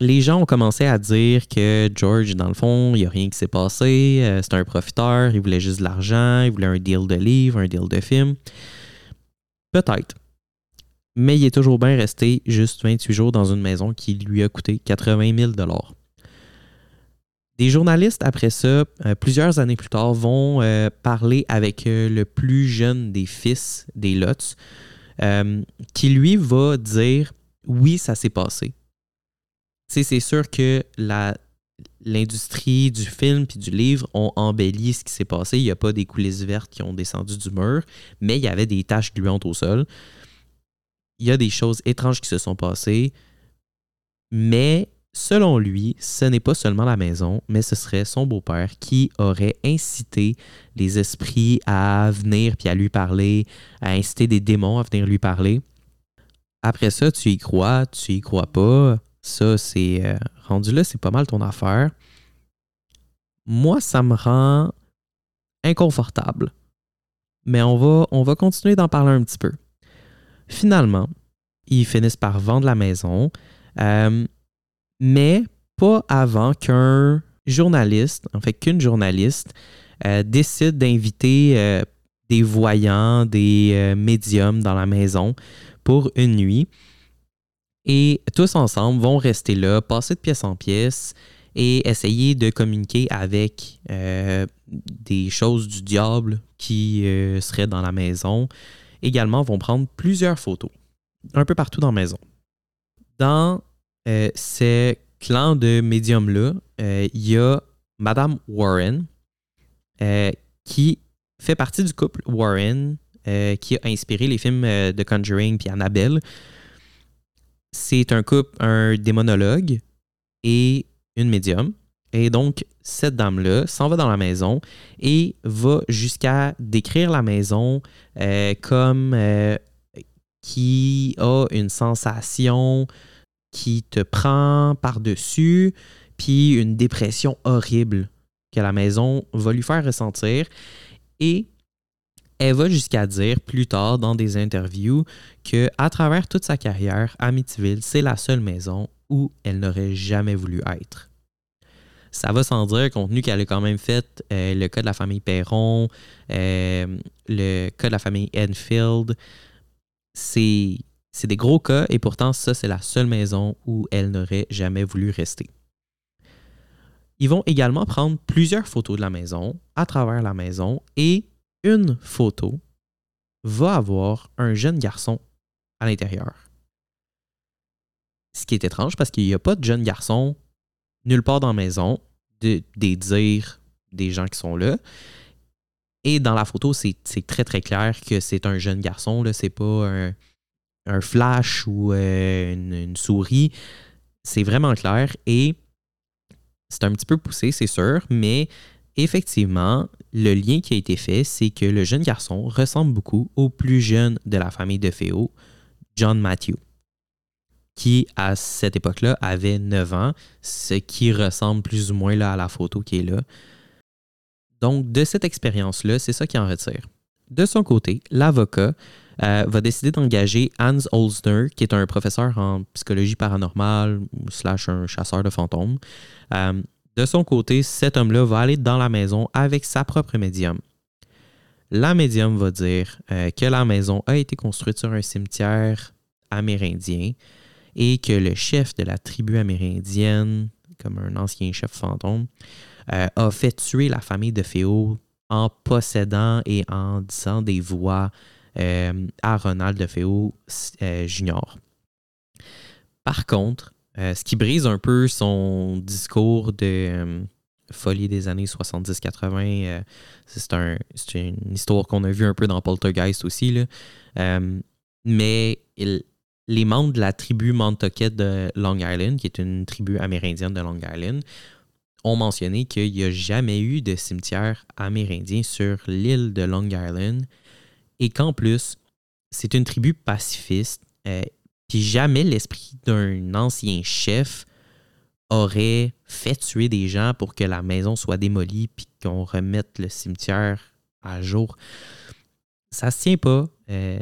Les 0.00 0.22
gens 0.22 0.42
ont 0.42 0.46
commencé 0.46 0.86
à 0.86 0.98
dire 0.98 1.46
que 1.46 1.88
George, 1.94 2.34
dans 2.34 2.48
le 2.48 2.54
fond, 2.54 2.94
il 2.94 3.00
n'y 3.00 3.06
a 3.06 3.10
rien 3.10 3.28
qui 3.28 3.38
s'est 3.38 3.46
passé, 3.46 4.20
euh, 4.22 4.42
c'est 4.42 4.54
un 4.54 4.64
profiteur, 4.64 5.34
il 5.34 5.40
voulait 5.40 5.60
juste 5.60 5.78
de 5.78 5.84
l'argent, 5.84 6.42
il 6.42 6.50
voulait 6.50 6.66
un 6.66 6.78
deal 6.78 7.06
de 7.06 7.14
livre, 7.14 7.60
un 7.60 7.68
deal 7.68 7.88
de 7.88 8.00
film. 8.00 8.34
Peut-être 9.72 10.16
mais 11.16 11.38
il 11.38 11.44
est 11.44 11.54
toujours 11.54 11.78
bien 11.78 11.96
resté 11.96 12.42
juste 12.46 12.82
28 12.82 13.12
jours 13.12 13.32
dans 13.32 13.52
une 13.52 13.60
maison 13.60 13.92
qui 13.92 14.14
lui 14.14 14.42
a 14.42 14.48
coûté 14.48 14.78
80 14.78 15.36
000 15.36 15.52
Des 17.58 17.70
journalistes, 17.70 18.22
après 18.24 18.50
ça, 18.50 18.84
euh, 19.06 19.14
plusieurs 19.18 19.58
années 19.58 19.76
plus 19.76 19.88
tard, 19.88 20.12
vont 20.12 20.60
euh, 20.60 20.90
parler 21.02 21.44
avec 21.48 21.86
euh, 21.86 22.08
le 22.08 22.24
plus 22.24 22.66
jeune 22.66 23.12
des 23.12 23.26
fils 23.26 23.86
des 23.94 24.14
Lots, 24.14 24.56
qui 25.94 26.08
lui 26.08 26.36
va 26.36 26.76
dire 26.76 27.32
oui, 27.66 27.98
ça 27.98 28.16
s'est 28.16 28.30
passé. 28.30 28.74
C'est 29.86 30.18
sûr 30.18 30.50
que 30.50 30.82
l'industrie 32.04 32.90
du 32.90 33.04
film 33.04 33.46
puis 33.46 33.60
du 33.60 33.70
livre 33.70 34.08
ont 34.12 34.32
embelli 34.34 34.92
ce 34.92 35.04
qui 35.04 35.12
s'est 35.12 35.24
passé. 35.24 35.58
Il 35.58 35.62
n'y 35.62 35.70
a 35.70 35.76
pas 35.76 35.92
des 35.92 36.04
coulisses 36.04 36.42
vertes 36.42 36.68
qui 36.68 36.82
ont 36.82 36.92
descendu 36.92 37.38
du 37.38 37.50
mur, 37.50 37.82
mais 38.20 38.38
il 38.38 38.42
y 38.42 38.48
avait 38.48 38.66
des 38.66 38.82
taches 38.82 39.14
gluantes 39.14 39.46
au 39.46 39.54
sol 39.54 39.86
il 41.18 41.26
y 41.26 41.30
a 41.30 41.36
des 41.36 41.50
choses 41.50 41.80
étranges 41.84 42.20
qui 42.20 42.28
se 42.28 42.38
sont 42.38 42.56
passées, 42.56 43.12
mais 44.30 44.88
selon 45.12 45.58
lui, 45.58 45.96
ce 46.00 46.24
n'est 46.24 46.40
pas 46.40 46.54
seulement 46.54 46.84
la 46.84 46.96
maison, 46.96 47.40
mais 47.48 47.62
ce 47.62 47.76
serait 47.76 48.04
son 48.04 48.26
beau-père 48.26 48.78
qui 48.78 49.10
aurait 49.18 49.54
incité 49.64 50.36
les 50.76 50.98
esprits 50.98 51.60
à 51.66 52.10
venir 52.12 52.56
puis 52.56 52.68
à 52.68 52.74
lui 52.74 52.88
parler, 52.88 53.46
à 53.80 53.92
inciter 53.92 54.26
des 54.26 54.40
démons 54.40 54.78
à 54.78 54.82
venir 54.82 55.06
lui 55.06 55.18
parler. 55.18 55.60
Après 56.62 56.90
ça, 56.90 57.12
tu 57.12 57.30
y 57.30 57.38
crois, 57.38 57.86
tu 57.86 58.12
y 58.12 58.20
crois 58.20 58.46
pas. 58.46 58.98
Ça, 59.22 59.56
c'est 59.56 60.04
euh, 60.04 60.18
rendu 60.46 60.72
là, 60.72 60.82
c'est 60.82 61.00
pas 61.00 61.10
mal 61.10 61.26
ton 61.26 61.40
affaire. 61.40 61.90
Moi, 63.46 63.80
ça 63.80 64.02
me 64.02 64.14
rend 64.14 64.72
inconfortable. 65.62 66.52
Mais 67.46 67.62
on 67.62 67.76
va, 67.76 68.06
on 68.10 68.22
va 68.22 68.34
continuer 68.34 68.76
d'en 68.76 68.88
parler 68.88 69.12
un 69.12 69.22
petit 69.22 69.38
peu. 69.38 69.52
Finalement, 70.48 71.08
ils 71.66 71.86
finissent 71.86 72.16
par 72.16 72.38
vendre 72.40 72.66
la 72.66 72.74
maison, 72.74 73.30
euh, 73.80 74.26
mais 75.00 75.42
pas 75.76 76.04
avant 76.08 76.52
qu'un 76.54 77.22
journaliste, 77.46 78.26
en 78.32 78.40
fait 78.40 78.52
qu'une 78.52 78.80
journaliste, 78.80 79.52
euh, 80.06 80.22
décide 80.22 80.78
d'inviter 80.78 81.54
euh, 81.56 81.82
des 82.28 82.42
voyants, 82.42 83.26
des 83.26 83.94
médiums 83.96 84.62
dans 84.62 84.74
la 84.74 84.86
maison 84.86 85.34
pour 85.82 86.10
une 86.16 86.36
nuit. 86.36 86.66
Et 87.84 88.22
tous 88.34 88.54
ensemble 88.54 89.02
vont 89.02 89.18
rester 89.18 89.54
là, 89.54 89.82
passer 89.82 90.14
de 90.14 90.20
pièce 90.20 90.42
en 90.42 90.56
pièce 90.56 91.12
et 91.54 91.86
essayer 91.86 92.34
de 92.34 92.48
communiquer 92.48 93.06
avec 93.10 93.78
des 94.66 95.28
choses 95.28 95.68
du 95.68 95.82
diable 95.82 96.40
qui 96.56 97.02
seraient 97.40 97.66
dans 97.66 97.82
la 97.82 97.92
maison, 97.92 98.48
également 99.04 99.42
vont 99.42 99.58
prendre 99.58 99.86
plusieurs 99.96 100.38
photos, 100.38 100.70
un 101.34 101.44
peu 101.44 101.54
partout 101.54 101.80
dans 101.80 101.88
la 101.88 102.00
maison. 102.00 102.18
Dans 103.18 103.62
euh, 104.08 104.30
ces 104.34 104.98
clans 105.20 105.54
de 105.54 105.80
médiums-là, 105.80 106.54
euh, 106.80 107.08
il 107.12 107.28
y 107.28 107.38
a 107.38 107.62
Madame 107.98 108.38
Warren, 108.48 109.06
euh, 110.02 110.32
qui 110.64 110.98
fait 111.40 111.54
partie 111.54 111.84
du 111.84 111.92
couple 111.92 112.22
Warren, 112.26 112.96
qui 113.60 113.76
a 113.76 113.80
inspiré 113.84 114.26
les 114.26 114.36
films 114.36 114.62
de 114.62 115.02
Conjuring 115.02 115.56
puis 115.56 115.70
Annabelle. 115.70 116.20
C'est 117.72 118.12
un 118.12 118.22
couple, 118.22 118.50
un 118.60 118.96
démonologue 118.96 119.80
et 120.42 120.84
une 121.16 121.30
médium. 121.30 121.72
Et 122.14 122.30
donc, 122.30 122.64
cette 122.80 123.16
dame-là 123.16 123.66
s'en 123.66 123.88
va 123.88 123.96
dans 123.96 124.08
la 124.08 124.16
maison 124.16 124.60
et 125.00 125.34
va 125.42 125.80
jusqu'à 125.88 126.54
décrire 126.60 127.10
la 127.10 127.22
maison 127.22 127.82
euh, 128.20 128.54
comme 128.62 129.14
euh, 129.14 129.56
qui 130.40 131.16
a 131.18 131.46
une 131.50 131.68
sensation 131.68 132.86
qui 133.50 133.82
te 133.82 133.98
prend 134.00 134.76
par-dessus, 134.80 135.74
puis 136.16 136.52
une 136.52 136.76
dépression 136.76 137.36
horrible 137.42 138.08
que 138.52 138.60
la 138.60 138.72
maison 138.72 139.24
va 139.32 139.52
lui 139.52 139.62
faire 139.62 139.84
ressentir. 139.84 140.46
Et 141.18 141.48
elle 142.38 142.54
va 142.54 142.68
jusqu'à 142.68 143.08
dire 143.08 143.40
plus 143.40 143.66
tard 143.66 143.98
dans 143.98 144.14
des 144.14 144.36
interviews 144.36 145.04
que 145.42 145.68
à 145.78 145.90
travers 145.90 146.28
toute 146.28 146.44
sa 146.44 146.56
carrière, 146.56 147.16
Amityville, 147.18 147.82
c'est 147.82 148.02
la 148.02 148.16
seule 148.16 148.40
maison 148.40 148.88
où 149.10 149.32
elle 149.42 149.58
n'aurait 149.58 149.96
jamais 149.96 150.36
voulu 150.36 150.60
être. 150.80 151.10
Ça 152.14 152.30
va 152.30 152.44
sans 152.44 152.64
dire, 152.66 152.92
compte 152.92 153.10
tenu 153.10 153.22
qu'elle 153.22 153.40
a 153.40 153.44
quand 153.44 153.60
même 153.60 153.76
fait 153.76 154.22
euh, 154.32 154.54
le 154.54 154.68
cas 154.68 154.82
de 154.82 154.86
la 154.86 154.92
famille 154.92 155.18
Perron, 155.18 155.88
euh, 156.30 156.98
le 157.26 157.70
cas 157.70 157.88
de 157.88 157.92
la 157.92 157.98
famille 157.98 158.30
Enfield. 158.36 159.16
C'est 160.14 160.78
des 161.24 161.36
gros 161.36 161.58
cas 161.58 161.86
et 161.88 161.98
pourtant, 161.98 162.32
ça, 162.32 162.54
c'est 162.54 162.68
la 162.68 162.80
seule 162.80 163.08
maison 163.08 163.56
où 163.66 163.88
elle 163.90 164.12
n'aurait 164.12 164.46
jamais 164.48 164.84
voulu 164.84 165.10
rester. 165.10 165.50
Ils 167.18 167.28
vont 167.28 167.42
également 167.46 167.84
prendre 167.84 168.16
plusieurs 168.28 168.68
photos 168.68 168.94
de 168.96 169.00
la 169.00 169.10
maison, 169.10 169.58
à 169.74 169.84
travers 169.84 170.22
la 170.22 170.34
maison, 170.34 170.82
et 170.96 171.26
une 171.64 171.98
photo 172.00 172.60
va 173.42 173.74
avoir 173.74 174.30
un 174.38 174.54
jeune 174.54 174.78
garçon 174.78 175.20
à 175.80 175.86
l'intérieur. 175.86 176.48
Ce 178.36 178.46
qui 178.46 178.54
est 178.54 178.62
étrange 178.62 178.94
parce 178.94 179.10
qu'il 179.10 179.24
n'y 179.24 179.34
a 179.34 179.40
pas 179.40 179.56
de 179.56 179.64
jeune 179.64 179.82
garçon 179.82 180.36
nulle 181.04 181.22
part 181.22 181.40
dans 181.40 181.48
la 181.48 181.52
maison, 181.52 182.00
de, 182.40 182.62
des 182.76 182.96
dires 182.96 183.60
des 183.92 184.10
gens 184.10 184.26
qui 184.26 184.38
sont 184.38 184.56
là. 184.56 184.76
Et 186.04 186.20
dans 186.20 186.34
la 186.34 186.44
photo, 186.44 186.72
c'est 186.72 186.96
très 187.26 187.44
très 187.44 187.60
clair 187.60 187.98
que 188.00 188.20
c'est 188.20 188.44
un 188.44 188.58
jeune 188.58 188.80
garçon. 188.80 189.24
Ce 189.32 189.46
n'est 189.46 189.50
pas 189.50 190.12
un, 190.86 191.00
flash 191.00 191.66
ou 191.66 191.92
euh, 191.92 192.52
une, 192.52 192.96
souris. 192.96 193.52
C'est 194.22 194.42
vraiment 194.42 194.74
clair 194.74 195.14
et 195.26 195.54
c'est 196.68 196.84
un 196.84 196.92
petit 196.92 197.06
peu 197.06 197.16
poussé, 197.16 197.52
c'est 197.52 197.66
sûr, 197.66 198.00
mais 198.10 198.48
effectivement, 198.96 199.88
le 200.12 200.34
lien 200.34 200.60
qui 200.60 200.74
a 200.74 200.76
été 200.76 200.96
fait, 200.96 201.24
c'est 201.24 201.50
que 201.50 201.66
le 201.66 201.84
jeune 201.84 202.02
garçon 202.02 202.48
ressemble 202.48 202.92
beaucoup 202.92 203.30
au 203.36 203.48
plus 203.48 203.80
jeune 203.80 204.18
de 204.26 204.38
la 204.38 204.50
famille 204.50 204.78
de 204.78 204.90
Féo, 204.90 205.30
John 205.94 206.18
Matthew 206.20 206.56
qui, 207.74 208.06
à 208.16 208.36
cette 208.36 208.76
époque-là, 208.76 209.18
avait 209.20 209.58
9 209.58 209.92
ans, 209.92 210.12
ce 210.42 210.74
qui 210.74 211.12
ressemble 211.12 211.62
plus 211.62 211.90
ou 211.90 211.94
moins 211.94 212.18
à 212.20 212.36
la 212.36 212.48
photo 212.48 212.80
qui 212.80 213.00
est 213.00 213.02
là. 213.02 213.20
Donc, 214.60 214.90
de 214.92 215.04
cette 215.04 215.24
expérience-là, 215.24 215.98
c'est 215.98 216.12
ça 216.12 216.26
qui 216.26 216.38
en 216.38 216.48
retire. 216.48 216.86
De 217.30 217.46
son 217.46 217.62
côté, 217.62 218.00
l'avocat 218.10 218.74
euh, 219.22 219.44
va 219.46 219.60
décider 219.60 219.90
d'engager 219.90 220.50
Hans 220.58 220.78
Olsner, 220.92 221.48
qui 221.54 221.64
est 221.64 221.72
un 221.72 221.86
professeur 221.86 222.36
en 222.38 222.62
psychologie 222.74 223.16
paranormale 223.16 224.00
slash 224.30 224.68
un 224.68 224.86
chasseur 224.86 225.22
de 225.22 225.30
fantômes. 225.30 225.78
Euh, 226.32 226.62
de 226.96 227.06
son 227.06 227.24
côté, 227.24 227.62
cet 227.62 227.96
homme-là 227.96 228.24
va 228.24 228.40
aller 228.40 228.56
dans 228.56 228.78
la 228.78 228.88
maison 228.88 229.28
avec 229.32 229.64
sa 229.64 229.84
propre 229.84 230.16
médium. 230.16 230.58
La 231.70 231.94
médium 231.94 232.36
va 232.36 232.50
dire 232.50 233.00
euh, 233.10 233.30
que 233.30 233.46
la 233.46 233.64
maison 233.64 234.02
a 234.06 234.16
été 234.16 234.36
construite 234.36 234.78
sur 234.78 234.92
un 234.92 235.02
cimetière 235.02 235.92
amérindien 236.30 237.12
et 237.76 237.98
que 237.98 238.12
le 238.12 238.34
chef 238.34 238.74
de 238.74 238.84
la 238.84 238.98
tribu 238.98 239.38
amérindienne, 239.38 240.48
comme 240.82 240.98
un 240.98 241.16
ancien 241.16 241.52
chef 241.52 241.70
fantôme, 241.72 242.26
euh, 242.92 243.06
a 243.16 243.30
fait 243.30 243.52
tuer 243.52 243.88
la 243.88 244.00
famille 244.00 244.32
de 244.32 244.42
Féo 244.42 244.98
en 245.30 245.48
possédant 245.48 246.42
et 246.46 246.64
en 246.68 247.00
disant 247.00 247.42
des 247.42 247.60
voix 247.60 248.10
euh, 248.58 249.06
à 249.22 249.36
Ronald 249.36 249.76
DeFeo 249.76 250.34
euh, 250.82 251.06
Jr. 251.08 251.58
Par 253.02 253.26
contre, 253.26 253.74
euh, 253.98 254.14
ce 254.14 254.22
qui 254.22 254.36
brise 254.36 254.66
un 254.66 254.78
peu 254.78 255.08
son 255.08 255.78
discours 255.78 256.52
de 256.52 257.26
folie 257.72 258.08
des 258.08 258.28
années 258.28 258.44
70-80, 258.44 259.82
c'est 260.26 261.14
une 261.14 261.52
histoire 261.52 261.86
qu'on 261.86 262.04
a 262.04 262.10
vue 262.10 262.26
un 262.26 262.34
peu 262.34 262.46
dans 262.46 262.60
Poltergeist 262.60 263.24
aussi, 263.24 263.50
là. 264.16 264.40
mais 265.04 265.58
les 266.46 266.64
membres 266.64 266.92
de 266.92 267.00
la 267.00 267.12
tribu 267.12 267.52
Nantucket 267.52 268.14
de 268.14 268.50
Long 268.54 268.76
Island, 268.76 269.18
qui 269.18 269.26
est 269.26 269.38
une 269.38 269.64
tribu 269.66 269.98
amérindienne 269.98 270.52
de 270.52 270.60
Long 270.60 270.78
Island, 270.78 271.22
ont 272.04 272.16
mentionné 272.16 272.66
qu'il 272.66 272.92
n'y 272.92 273.04
a 273.04 273.10
jamais 273.10 273.60
eu 273.60 273.80
de 273.80 273.96
cimetière 273.96 274.66
amérindien 274.76 275.42
sur 275.42 275.78
l'île 275.86 276.32
de 276.34 276.42
Long 276.42 276.66
Island 276.66 277.24
et 277.98 278.10
qu'en 278.10 278.32
plus, 278.32 278.76
c'est 279.30 279.54
une 279.54 279.64
tribu 279.64 279.94
pacifiste. 279.94 280.82
Euh, 281.08 281.22
puis 281.68 281.82
jamais 281.82 282.22
l'esprit 282.22 282.72
d'un 282.84 283.34
ancien 283.34 283.82
chef 283.82 284.44
aurait 285.30 285.94
fait 286.04 286.36
tuer 286.36 286.68
des 286.68 286.88
gens 286.88 287.12
pour 287.18 287.34
que 287.34 287.44
la 287.44 287.62
maison 287.62 287.96
soit 287.96 288.18
démolie 288.18 288.68
puis 288.68 288.86
qu'on 289.02 289.24
remette 289.24 289.78
le 289.78 289.88
cimetière 289.88 290.74
à 291.02 291.22
jour. 291.22 291.56
Ça 292.70 292.90
se 292.90 293.02
tient 293.02 293.16
pas. 293.16 293.46
Euh, 293.70 293.98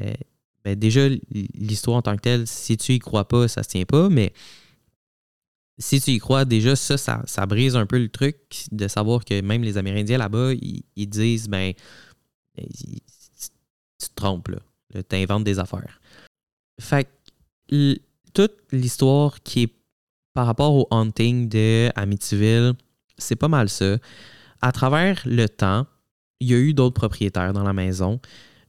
ben 0.65 0.79
déjà, 0.79 1.09
l'histoire 1.55 1.97
en 1.97 2.03
tant 2.03 2.17
que 2.17 2.23
telle, 2.23 2.47
si 2.47 2.77
tu 2.77 2.93
y 2.93 2.99
crois 2.99 3.27
pas, 3.27 3.49
ça 3.49 3.63
se 3.63 3.69
tient 3.69 3.85
pas, 3.85 4.09
mais 4.09 4.33
si 5.79 6.01
tu 6.01 6.13
y 6.13 6.19
crois, 6.19 6.45
déjà, 6.45 6.77
ça, 6.77 6.97
ça, 6.97 7.47
brise 7.47 7.77
un 7.77 7.87
peu 7.87 7.99
le 7.99 8.09
truc 8.09 8.37
de 8.71 8.89
savoir 8.89 9.25
que 9.25 9.41
même 9.41 9.63
les 9.63 9.79
Amérindiens 9.79 10.19
là-bas, 10.19 10.53
ils, 10.53 11.09
disent, 11.09 11.49
ben, 11.49 11.73
tu 12.57 12.67
te 13.99 14.15
trompes, 14.15 14.49
là. 14.49 14.59
Tu 15.09 15.17
inventes 15.17 15.45
des 15.45 15.59
affaires. 15.59 16.01
Fait 16.81 17.09
que 17.69 17.99
toute 18.35 18.57
l'histoire 18.71 19.43
qui 19.43 19.63
est 19.63 19.75
par 20.35 20.47
rapport 20.47 20.75
au 20.75 20.87
hunting 20.91 21.49
de 21.49 21.91
Amityville, 21.95 22.75
c'est 23.19 23.37
pas 23.37 23.49
mal 23.49 23.69
ça. 23.69 23.97
À 24.61 24.73
travers 24.73 25.21
le 25.27 25.49
temps, 25.49 25.87
il 26.41 26.51
y 26.51 26.55
a 26.55 26.59
eu 26.59 26.75
d'autres 26.75 26.95
propriétaires 26.95 27.53
dans 27.53 27.65
la 27.65 27.73
maison. 27.73 28.21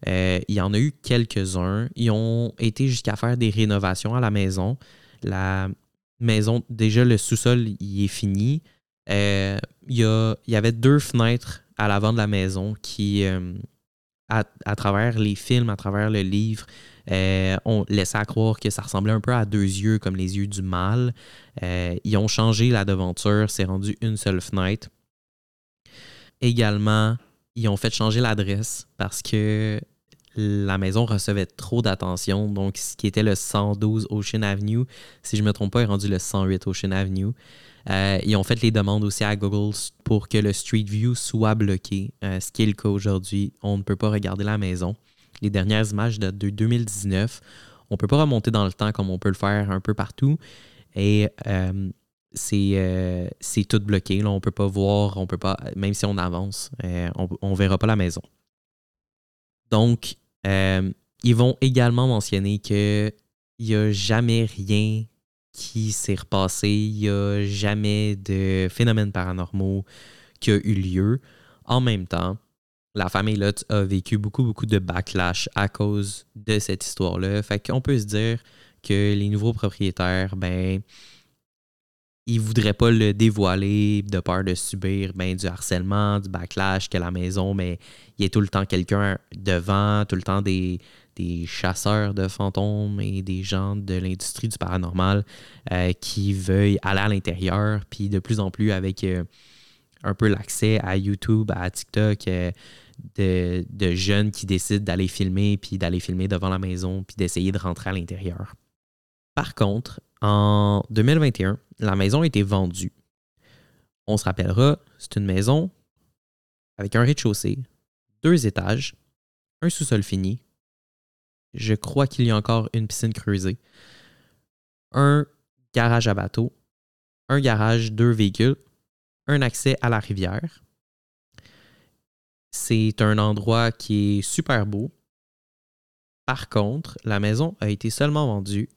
Euh, 0.07 0.39
il 0.47 0.55
y 0.55 0.61
en 0.61 0.73
a 0.73 0.79
eu 0.79 0.91
quelques-uns. 0.91 1.89
Ils 1.95 2.11
ont 2.11 2.53
été 2.59 2.87
jusqu'à 2.87 3.15
faire 3.15 3.37
des 3.37 3.49
rénovations 3.49 4.15
à 4.15 4.19
la 4.19 4.31
maison. 4.31 4.77
La 5.23 5.69
maison, 6.19 6.63
déjà 6.69 7.05
le 7.05 7.17
sous-sol, 7.17 7.67
il 7.79 8.03
est 8.03 8.09
fini. 8.09 8.61
Euh, 9.09 9.57
il, 9.87 9.97
y 10.47 10.55
avait 10.55 10.71
deux 10.71 10.99
fenêtres 10.99 11.63
à 11.77 11.87
l'avant 11.87 12.13
de 12.13 12.17
la 12.17 12.27
maison 12.27 12.73
qui, 12.81 13.23
euh, 13.25 13.53
à, 14.29 14.75
travers 14.75 15.19
les 15.19 15.35
films, 15.35 15.69
à 15.69 15.75
travers 15.75 16.09
le 16.09 16.21
livre, 16.21 16.65
on 17.65 17.85
laissait 17.89 18.23
croire 18.25 18.59
que 18.59 18.69
ça 18.69 18.81
ressemblait 18.81 19.11
un 19.11 19.19
peu 19.21 19.33
à 19.33 19.45
deux 19.45 19.63
yeux, 19.63 19.99
comme 19.99 20.15
les 20.15 20.37
yeux 20.37 20.47
du 20.47 20.61
mal. 20.61 21.13
ils 21.61 22.17
ont 22.17 22.27
changé 22.27 22.69
la 22.69 22.85
devanture, 22.85 23.49
c'est 23.49 23.65
rendu 23.65 23.95
une 24.01 24.17
seule 24.17 24.41
fenêtre. 24.41 24.89
Également, 26.39 27.17
ils 27.55 27.67
ont 27.67 27.77
fait 27.77 27.93
changer 27.93 28.19
l'adresse 28.19 28.87
parce 28.97 29.21
que 29.21 29.79
la 30.35 30.77
maison 30.77 31.05
recevait 31.05 31.45
trop 31.45 31.81
d'attention. 31.81 32.49
Donc, 32.49 32.77
ce 32.77 32.95
qui 32.95 33.07
était 33.07 33.23
le 33.23 33.35
112 33.35 34.07
Ocean 34.09 34.41
Avenue, 34.41 34.85
si 35.21 35.37
je 35.37 35.41
ne 35.41 35.47
me 35.47 35.53
trompe 35.53 35.73
pas, 35.73 35.81
est 35.81 35.85
rendu 35.85 36.07
le 36.07 36.19
108 36.19 36.67
Ocean 36.67 36.91
Avenue. 36.91 37.33
Euh, 37.89 38.17
ils 38.25 38.35
ont 38.35 38.43
fait 38.43 38.61
les 38.61 38.71
demandes 38.71 39.03
aussi 39.03 39.23
à 39.23 39.35
Google 39.35 39.75
pour 40.03 40.29
que 40.29 40.37
le 40.37 40.53
Street 40.53 40.85
View 40.87 41.15
soit 41.15 41.55
bloqué, 41.55 42.13
euh, 42.23 42.39
ce 42.39 42.51
qui 42.51 42.63
est 42.63 42.65
le 42.65 42.73
cas 42.73 42.89
aujourd'hui. 42.89 43.53
On 43.61 43.77
ne 43.77 43.83
peut 43.83 43.95
pas 43.95 44.09
regarder 44.09 44.43
la 44.43 44.57
maison. 44.57 44.95
Les 45.41 45.49
dernières 45.49 45.91
images 45.91 46.19
datent 46.19 46.37
de 46.37 46.49
2019. 46.49 47.41
On 47.89 47.95
ne 47.95 47.97
peut 47.97 48.07
pas 48.07 48.21
remonter 48.21 48.51
dans 48.51 48.65
le 48.65 48.71
temps 48.71 48.91
comme 48.91 49.09
on 49.09 49.19
peut 49.19 49.29
le 49.29 49.35
faire 49.35 49.69
un 49.69 49.81
peu 49.81 49.93
partout. 49.93 50.37
Et 50.95 51.27
euh, 51.47 51.89
c'est 52.31 53.65
tout 53.67 53.79
bloqué. 53.81 54.23
On 54.23 54.35
ne 54.35 54.39
peut 54.39 54.51
pas 54.51 54.67
voir, 54.67 55.17
on 55.17 55.27
peut 55.27 55.37
pas, 55.37 55.57
même 55.75 55.93
si 55.93 56.05
on 56.05 56.17
avance, 56.17 56.71
on 56.83 57.49
ne 57.49 57.55
verra 57.55 57.77
pas 57.77 57.87
la 57.87 57.97
maison. 57.97 58.21
Donc, 59.69 60.15
euh, 60.45 60.91
ils 61.23 61.35
vont 61.35 61.57
également 61.61 62.07
mentionner 62.07 62.59
qu'il 62.59 63.13
n'y 63.59 63.75
a 63.75 63.91
jamais 63.91 64.45
rien 64.45 65.05
qui 65.51 65.91
s'est 65.91 66.15
repassé, 66.15 66.69
il 66.69 66.99
n'y 66.99 67.09
a 67.09 67.45
jamais 67.45 68.15
de 68.15 68.67
phénomènes 68.69 69.11
paranormaux 69.11 69.85
qui 70.39 70.51
a 70.51 70.55
eu 70.55 70.73
lieu. 70.73 71.21
En 71.65 71.79
même 71.79 72.07
temps, 72.07 72.37
la 72.95 73.09
famille 73.09 73.35
Lutz 73.35 73.65
a 73.69 73.83
vécu 73.83 74.17
beaucoup, 74.17 74.43
beaucoup 74.43 74.65
de 74.65 74.79
backlash 74.79 75.49
à 75.55 75.69
cause 75.69 76.25
de 76.35 76.59
cette 76.59 76.85
histoire-là. 76.85 77.41
Fait 77.41 77.65
qu'on 77.65 77.81
peut 77.81 77.97
se 77.97 78.05
dire 78.05 78.39
que 78.81 79.13
les 79.13 79.29
nouveaux 79.29 79.53
propriétaires, 79.53 80.35
ben, 80.35 80.81
ils 82.25 82.39
voudraient 82.39 82.73
pas 82.73 82.89
le 82.89 83.13
dévoiler 83.13 84.01
de 84.01 84.19
peur 84.19 84.43
de 84.43 84.55
subir 84.55 85.11
ben, 85.13 85.35
du 85.35 85.45
harcèlement, 85.45 86.19
du 86.19 86.29
backlash, 86.29 86.89
que 86.89 86.97
la 86.97 87.11
maison, 87.11 87.53
mais 87.53 87.79
il 88.17 88.23
y 88.23 88.25
a 88.25 88.29
tout 88.29 88.39
le 88.39 88.47
temps 88.47 88.65
quelqu'un 88.65 89.17
devant, 89.35 90.05
tout 90.05 90.15
le 90.15 90.21
temps 90.21 90.41
des, 90.41 90.79
chasseurs 91.45 92.13
de 92.13 92.27
fantômes 92.27 92.99
et 93.01 93.21
des 93.21 93.43
gens 93.43 93.75
de 93.75 93.95
l'industrie 93.95 94.47
du 94.47 94.57
paranormal 94.57 95.25
euh, 95.71 95.91
qui 95.93 96.33
veuillent 96.33 96.79
aller 96.81 97.01
à 97.01 97.09
l'intérieur, 97.09 97.81
puis 97.89 98.09
de 98.09 98.19
plus 98.19 98.39
en 98.39 98.49
plus 98.49 98.71
avec 98.71 99.03
euh, 99.03 99.23
un 100.03 100.15
peu 100.15 100.27
l'accès 100.27 100.79
à 100.81 100.95
YouTube, 100.97 101.51
à 101.53 101.69
TikTok, 101.69 102.27
euh, 102.27 102.51
de, 103.15 103.65
de, 103.69 103.91
jeunes 103.95 104.31
qui 104.31 104.45
décident 104.45 104.83
d'aller 104.83 105.07
filmer, 105.07 105.57
puis 105.57 105.77
d'aller 105.77 105.99
filmer 105.99 106.27
devant 106.27 106.49
la 106.49 106.59
maison, 106.59 107.03
puis 107.03 107.15
d'essayer 107.17 107.51
de 107.51 107.57
rentrer 107.57 107.89
à 107.89 107.93
l'intérieur. 107.93 108.55
Par 109.35 109.55
contre, 109.55 109.99
en 110.23 110.85
2021, 110.89 111.59
la 111.79 111.95
maison 111.97 112.21
a 112.21 112.25
été 112.25 112.43
vendue. 112.43 112.93
On 114.07 114.15
se 114.15 114.23
rappellera, 114.23 114.79
c'est 114.97 115.17
une 115.17 115.25
maison 115.25 115.69
avec 116.77 116.95
un 116.95 117.01
rez-de-chaussée, 117.01 117.59
deux 118.23 118.47
étages, 118.47 118.95
un 119.61 119.69
sous-sol 119.69 120.01
fini. 120.01 120.39
Je 121.53 121.75
crois 121.75 122.07
qu'il 122.07 122.25
y 122.25 122.31
a 122.31 122.37
encore 122.37 122.69
une 122.73 122.87
piscine 122.87 123.11
creusée, 123.11 123.59
un 124.93 125.25
garage 125.73 126.07
à 126.07 126.13
bateau, 126.13 126.53
un 127.27 127.41
garage, 127.41 127.91
deux 127.91 128.11
véhicules, 128.11 128.55
un 129.27 129.41
accès 129.41 129.75
à 129.81 129.89
la 129.89 129.99
rivière. 129.99 130.63
C'est 132.49 133.01
un 133.01 133.17
endroit 133.17 133.73
qui 133.73 134.19
est 134.19 134.21
super 134.21 134.65
beau. 134.65 134.89
Par 136.25 136.47
contre, 136.47 136.97
la 137.03 137.19
maison 137.19 137.57
a 137.59 137.69
été 137.69 137.89
seulement 137.89 138.27
vendue 138.27 138.69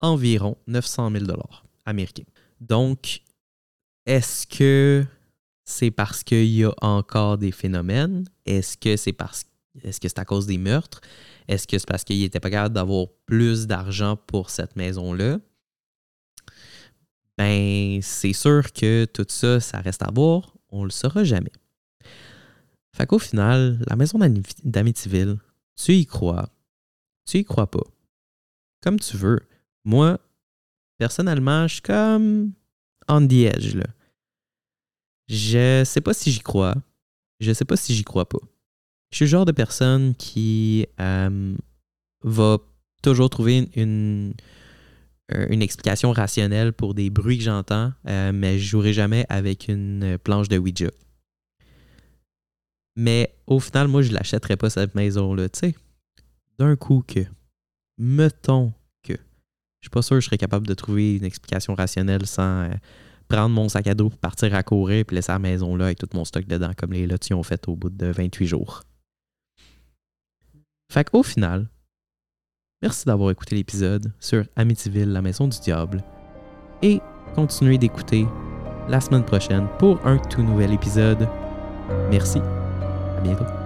environ 0.00 0.56
900 0.66 1.10
000 1.10 1.24
américains. 1.84 2.24
Donc, 2.60 3.22
est-ce 4.06 4.46
que 4.46 5.04
c'est 5.64 5.90
parce 5.90 6.22
qu'il 6.24 6.46
y 6.46 6.64
a 6.64 6.72
encore 6.80 7.38
des 7.38 7.52
phénomènes? 7.52 8.24
Est-ce 8.46 8.76
que 8.76 8.96
c'est 8.96 9.12
parce 9.12 9.44
est-ce 9.84 10.00
que 10.00 10.08
c'est 10.08 10.18
à 10.18 10.24
cause 10.24 10.46
des 10.46 10.58
meurtres? 10.58 11.00
Est-ce 11.46 11.66
que 11.66 11.78
c'est 11.78 11.86
parce 11.86 12.04
qu'il 12.04 12.20
n'était 12.20 12.40
pas 12.40 12.50
capable 12.50 12.74
d'avoir 12.74 13.06
plus 13.26 13.66
d'argent 13.66 14.16
pour 14.16 14.50
cette 14.50 14.76
maison-là? 14.76 15.38
Ben, 17.36 18.00
c'est 18.02 18.32
sûr 18.32 18.72
que 18.72 19.04
tout 19.04 19.26
ça, 19.28 19.60
ça 19.60 19.80
reste 19.80 20.02
à 20.02 20.10
voir. 20.10 20.56
On 20.70 20.84
le 20.84 20.90
saura 20.90 21.22
jamais. 21.22 21.52
Fait 22.96 23.06
qu'au 23.06 23.18
final, 23.18 23.80
la 23.86 23.94
maison 23.94 24.18
d'Amityville, 24.64 25.38
tu 25.76 25.92
y 25.94 26.06
crois, 26.06 26.48
tu 27.24 27.38
y 27.38 27.44
crois 27.44 27.70
pas. 27.70 27.84
Comme 28.82 28.98
tu 28.98 29.16
veux. 29.16 29.40
Moi, 29.84 30.18
personnellement, 30.98 31.66
je 31.66 31.74
suis 31.74 31.82
comme 31.82 32.52
on 33.08 33.26
the 33.26 33.44
edge, 33.54 33.74
là. 33.74 33.86
Je 35.28 35.82
sais 35.84 36.00
pas 36.00 36.14
si 36.14 36.32
j'y 36.32 36.40
crois. 36.40 36.74
Je 37.40 37.52
sais 37.52 37.64
pas 37.64 37.76
si 37.76 37.94
j'y 37.94 38.04
crois 38.04 38.28
pas. 38.28 38.38
Je 39.10 39.16
suis 39.16 39.24
le 39.24 39.30
genre 39.30 39.44
de 39.44 39.52
personne 39.52 40.14
qui 40.14 40.86
euh, 41.00 41.54
va 42.22 42.58
toujours 43.02 43.30
trouver 43.30 43.68
une, 43.74 44.34
euh, 45.32 45.46
une, 45.50 45.62
explication 45.62 46.12
rationnelle 46.12 46.72
pour 46.72 46.94
des 46.94 47.10
bruits 47.10 47.38
que 47.38 47.44
j'entends, 47.44 47.92
euh, 48.06 48.32
mais 48.32 48.58
je 48.58 48.66
jouerai 48.66 48.92
jamais 48.92 49.24
avec 49.28 49.68
une 49.68 50.18
planche 50.18 50.48
de 50.48 50.58
Ouija. 50.58 50.90
Mais 52.96 53.34
au 53.46 53.60
final, 53.60 53.88
moi, 53.88 54.02
je 54.02 54.12
l'achèterais 54.12 54.56
pas 54.56 54.70
cette 54.70 54.94
maison-là, 54.94 55.48
tu 55.48 55.58
sais. 55.60 55.74
D'un 56.58 56.74
coup 56.74 57.04
que, 57.06 57.20
mettons 57.96 58.72
je 59.80 59.86
suis 59.86 59.90
pas 59.90 60.02
sûr 60.02 60.16
que 60.16 60.20
je 60.20 60.26
serais 60.26 60.38
capable 60.38 60.66
de 60.66 60.74
trouver 60.74 61.16
une 61.16 61.24
explication 61.24 61.74
rationnelle 61.74 62.26
sans 62.26 62.64
euh, 62.64 62.70
prendre 63.28 63.54
mon 63.54 63.68
sac 63.68 63.86
à 63.86 63.94
dos 63.94 64.08
pour 64.08 64.18
partir 64.18 64.54
à 64.54 64.62
courir 64.62 65.04
et 65.08 65.14
laisser 65.14 65.32
la 65.32 65.38
maison 65.38 65.76
là 65.76 65.86
avec 65.86 65.98
tout 65.98 66.08
mon 66.14 66.24
stock 66.24 66.46
dedans 66.46 66.72
comme 66.76 66.92
les 66.92 67.06
lotis 67.06 67.34
ont 67.34 67.42
fait 67.42 67.68
au 67.68 67.76
bout 67.76 67.90
de 67.90 68.06
28 68.06 68.46
jours. 68.46 68.82
Fait 70.90 71.04
qu'au 71.04 71.22
final, 71.22 71.68
merci 72.82 73.04
d'avoir 73.04 73.30
écouté 73.30 73.54
l'épisode 73.54 74.12
sur 74.18 74.44
Amityville, 74.56 75.12
la 75.12 75.22
maison 75.22 75.46
du 75.46 75.58
diable. 75.60 76.02
Et 76.82 77.00
continuez 77.34 77.76
d'écouter 77.76 78.26
la 78.88 79.00
semaine 79.00 79.24
prochaine 79.24 79.68
pour 79.78 80.04
un 80.06 80.16
tout 80.16 80.42
nouvel 80.42 80.72
épisode. 80.72 81.28
Merci. 82.10 82.38
À 82.38 83.20
bientôt. 83.22 83.57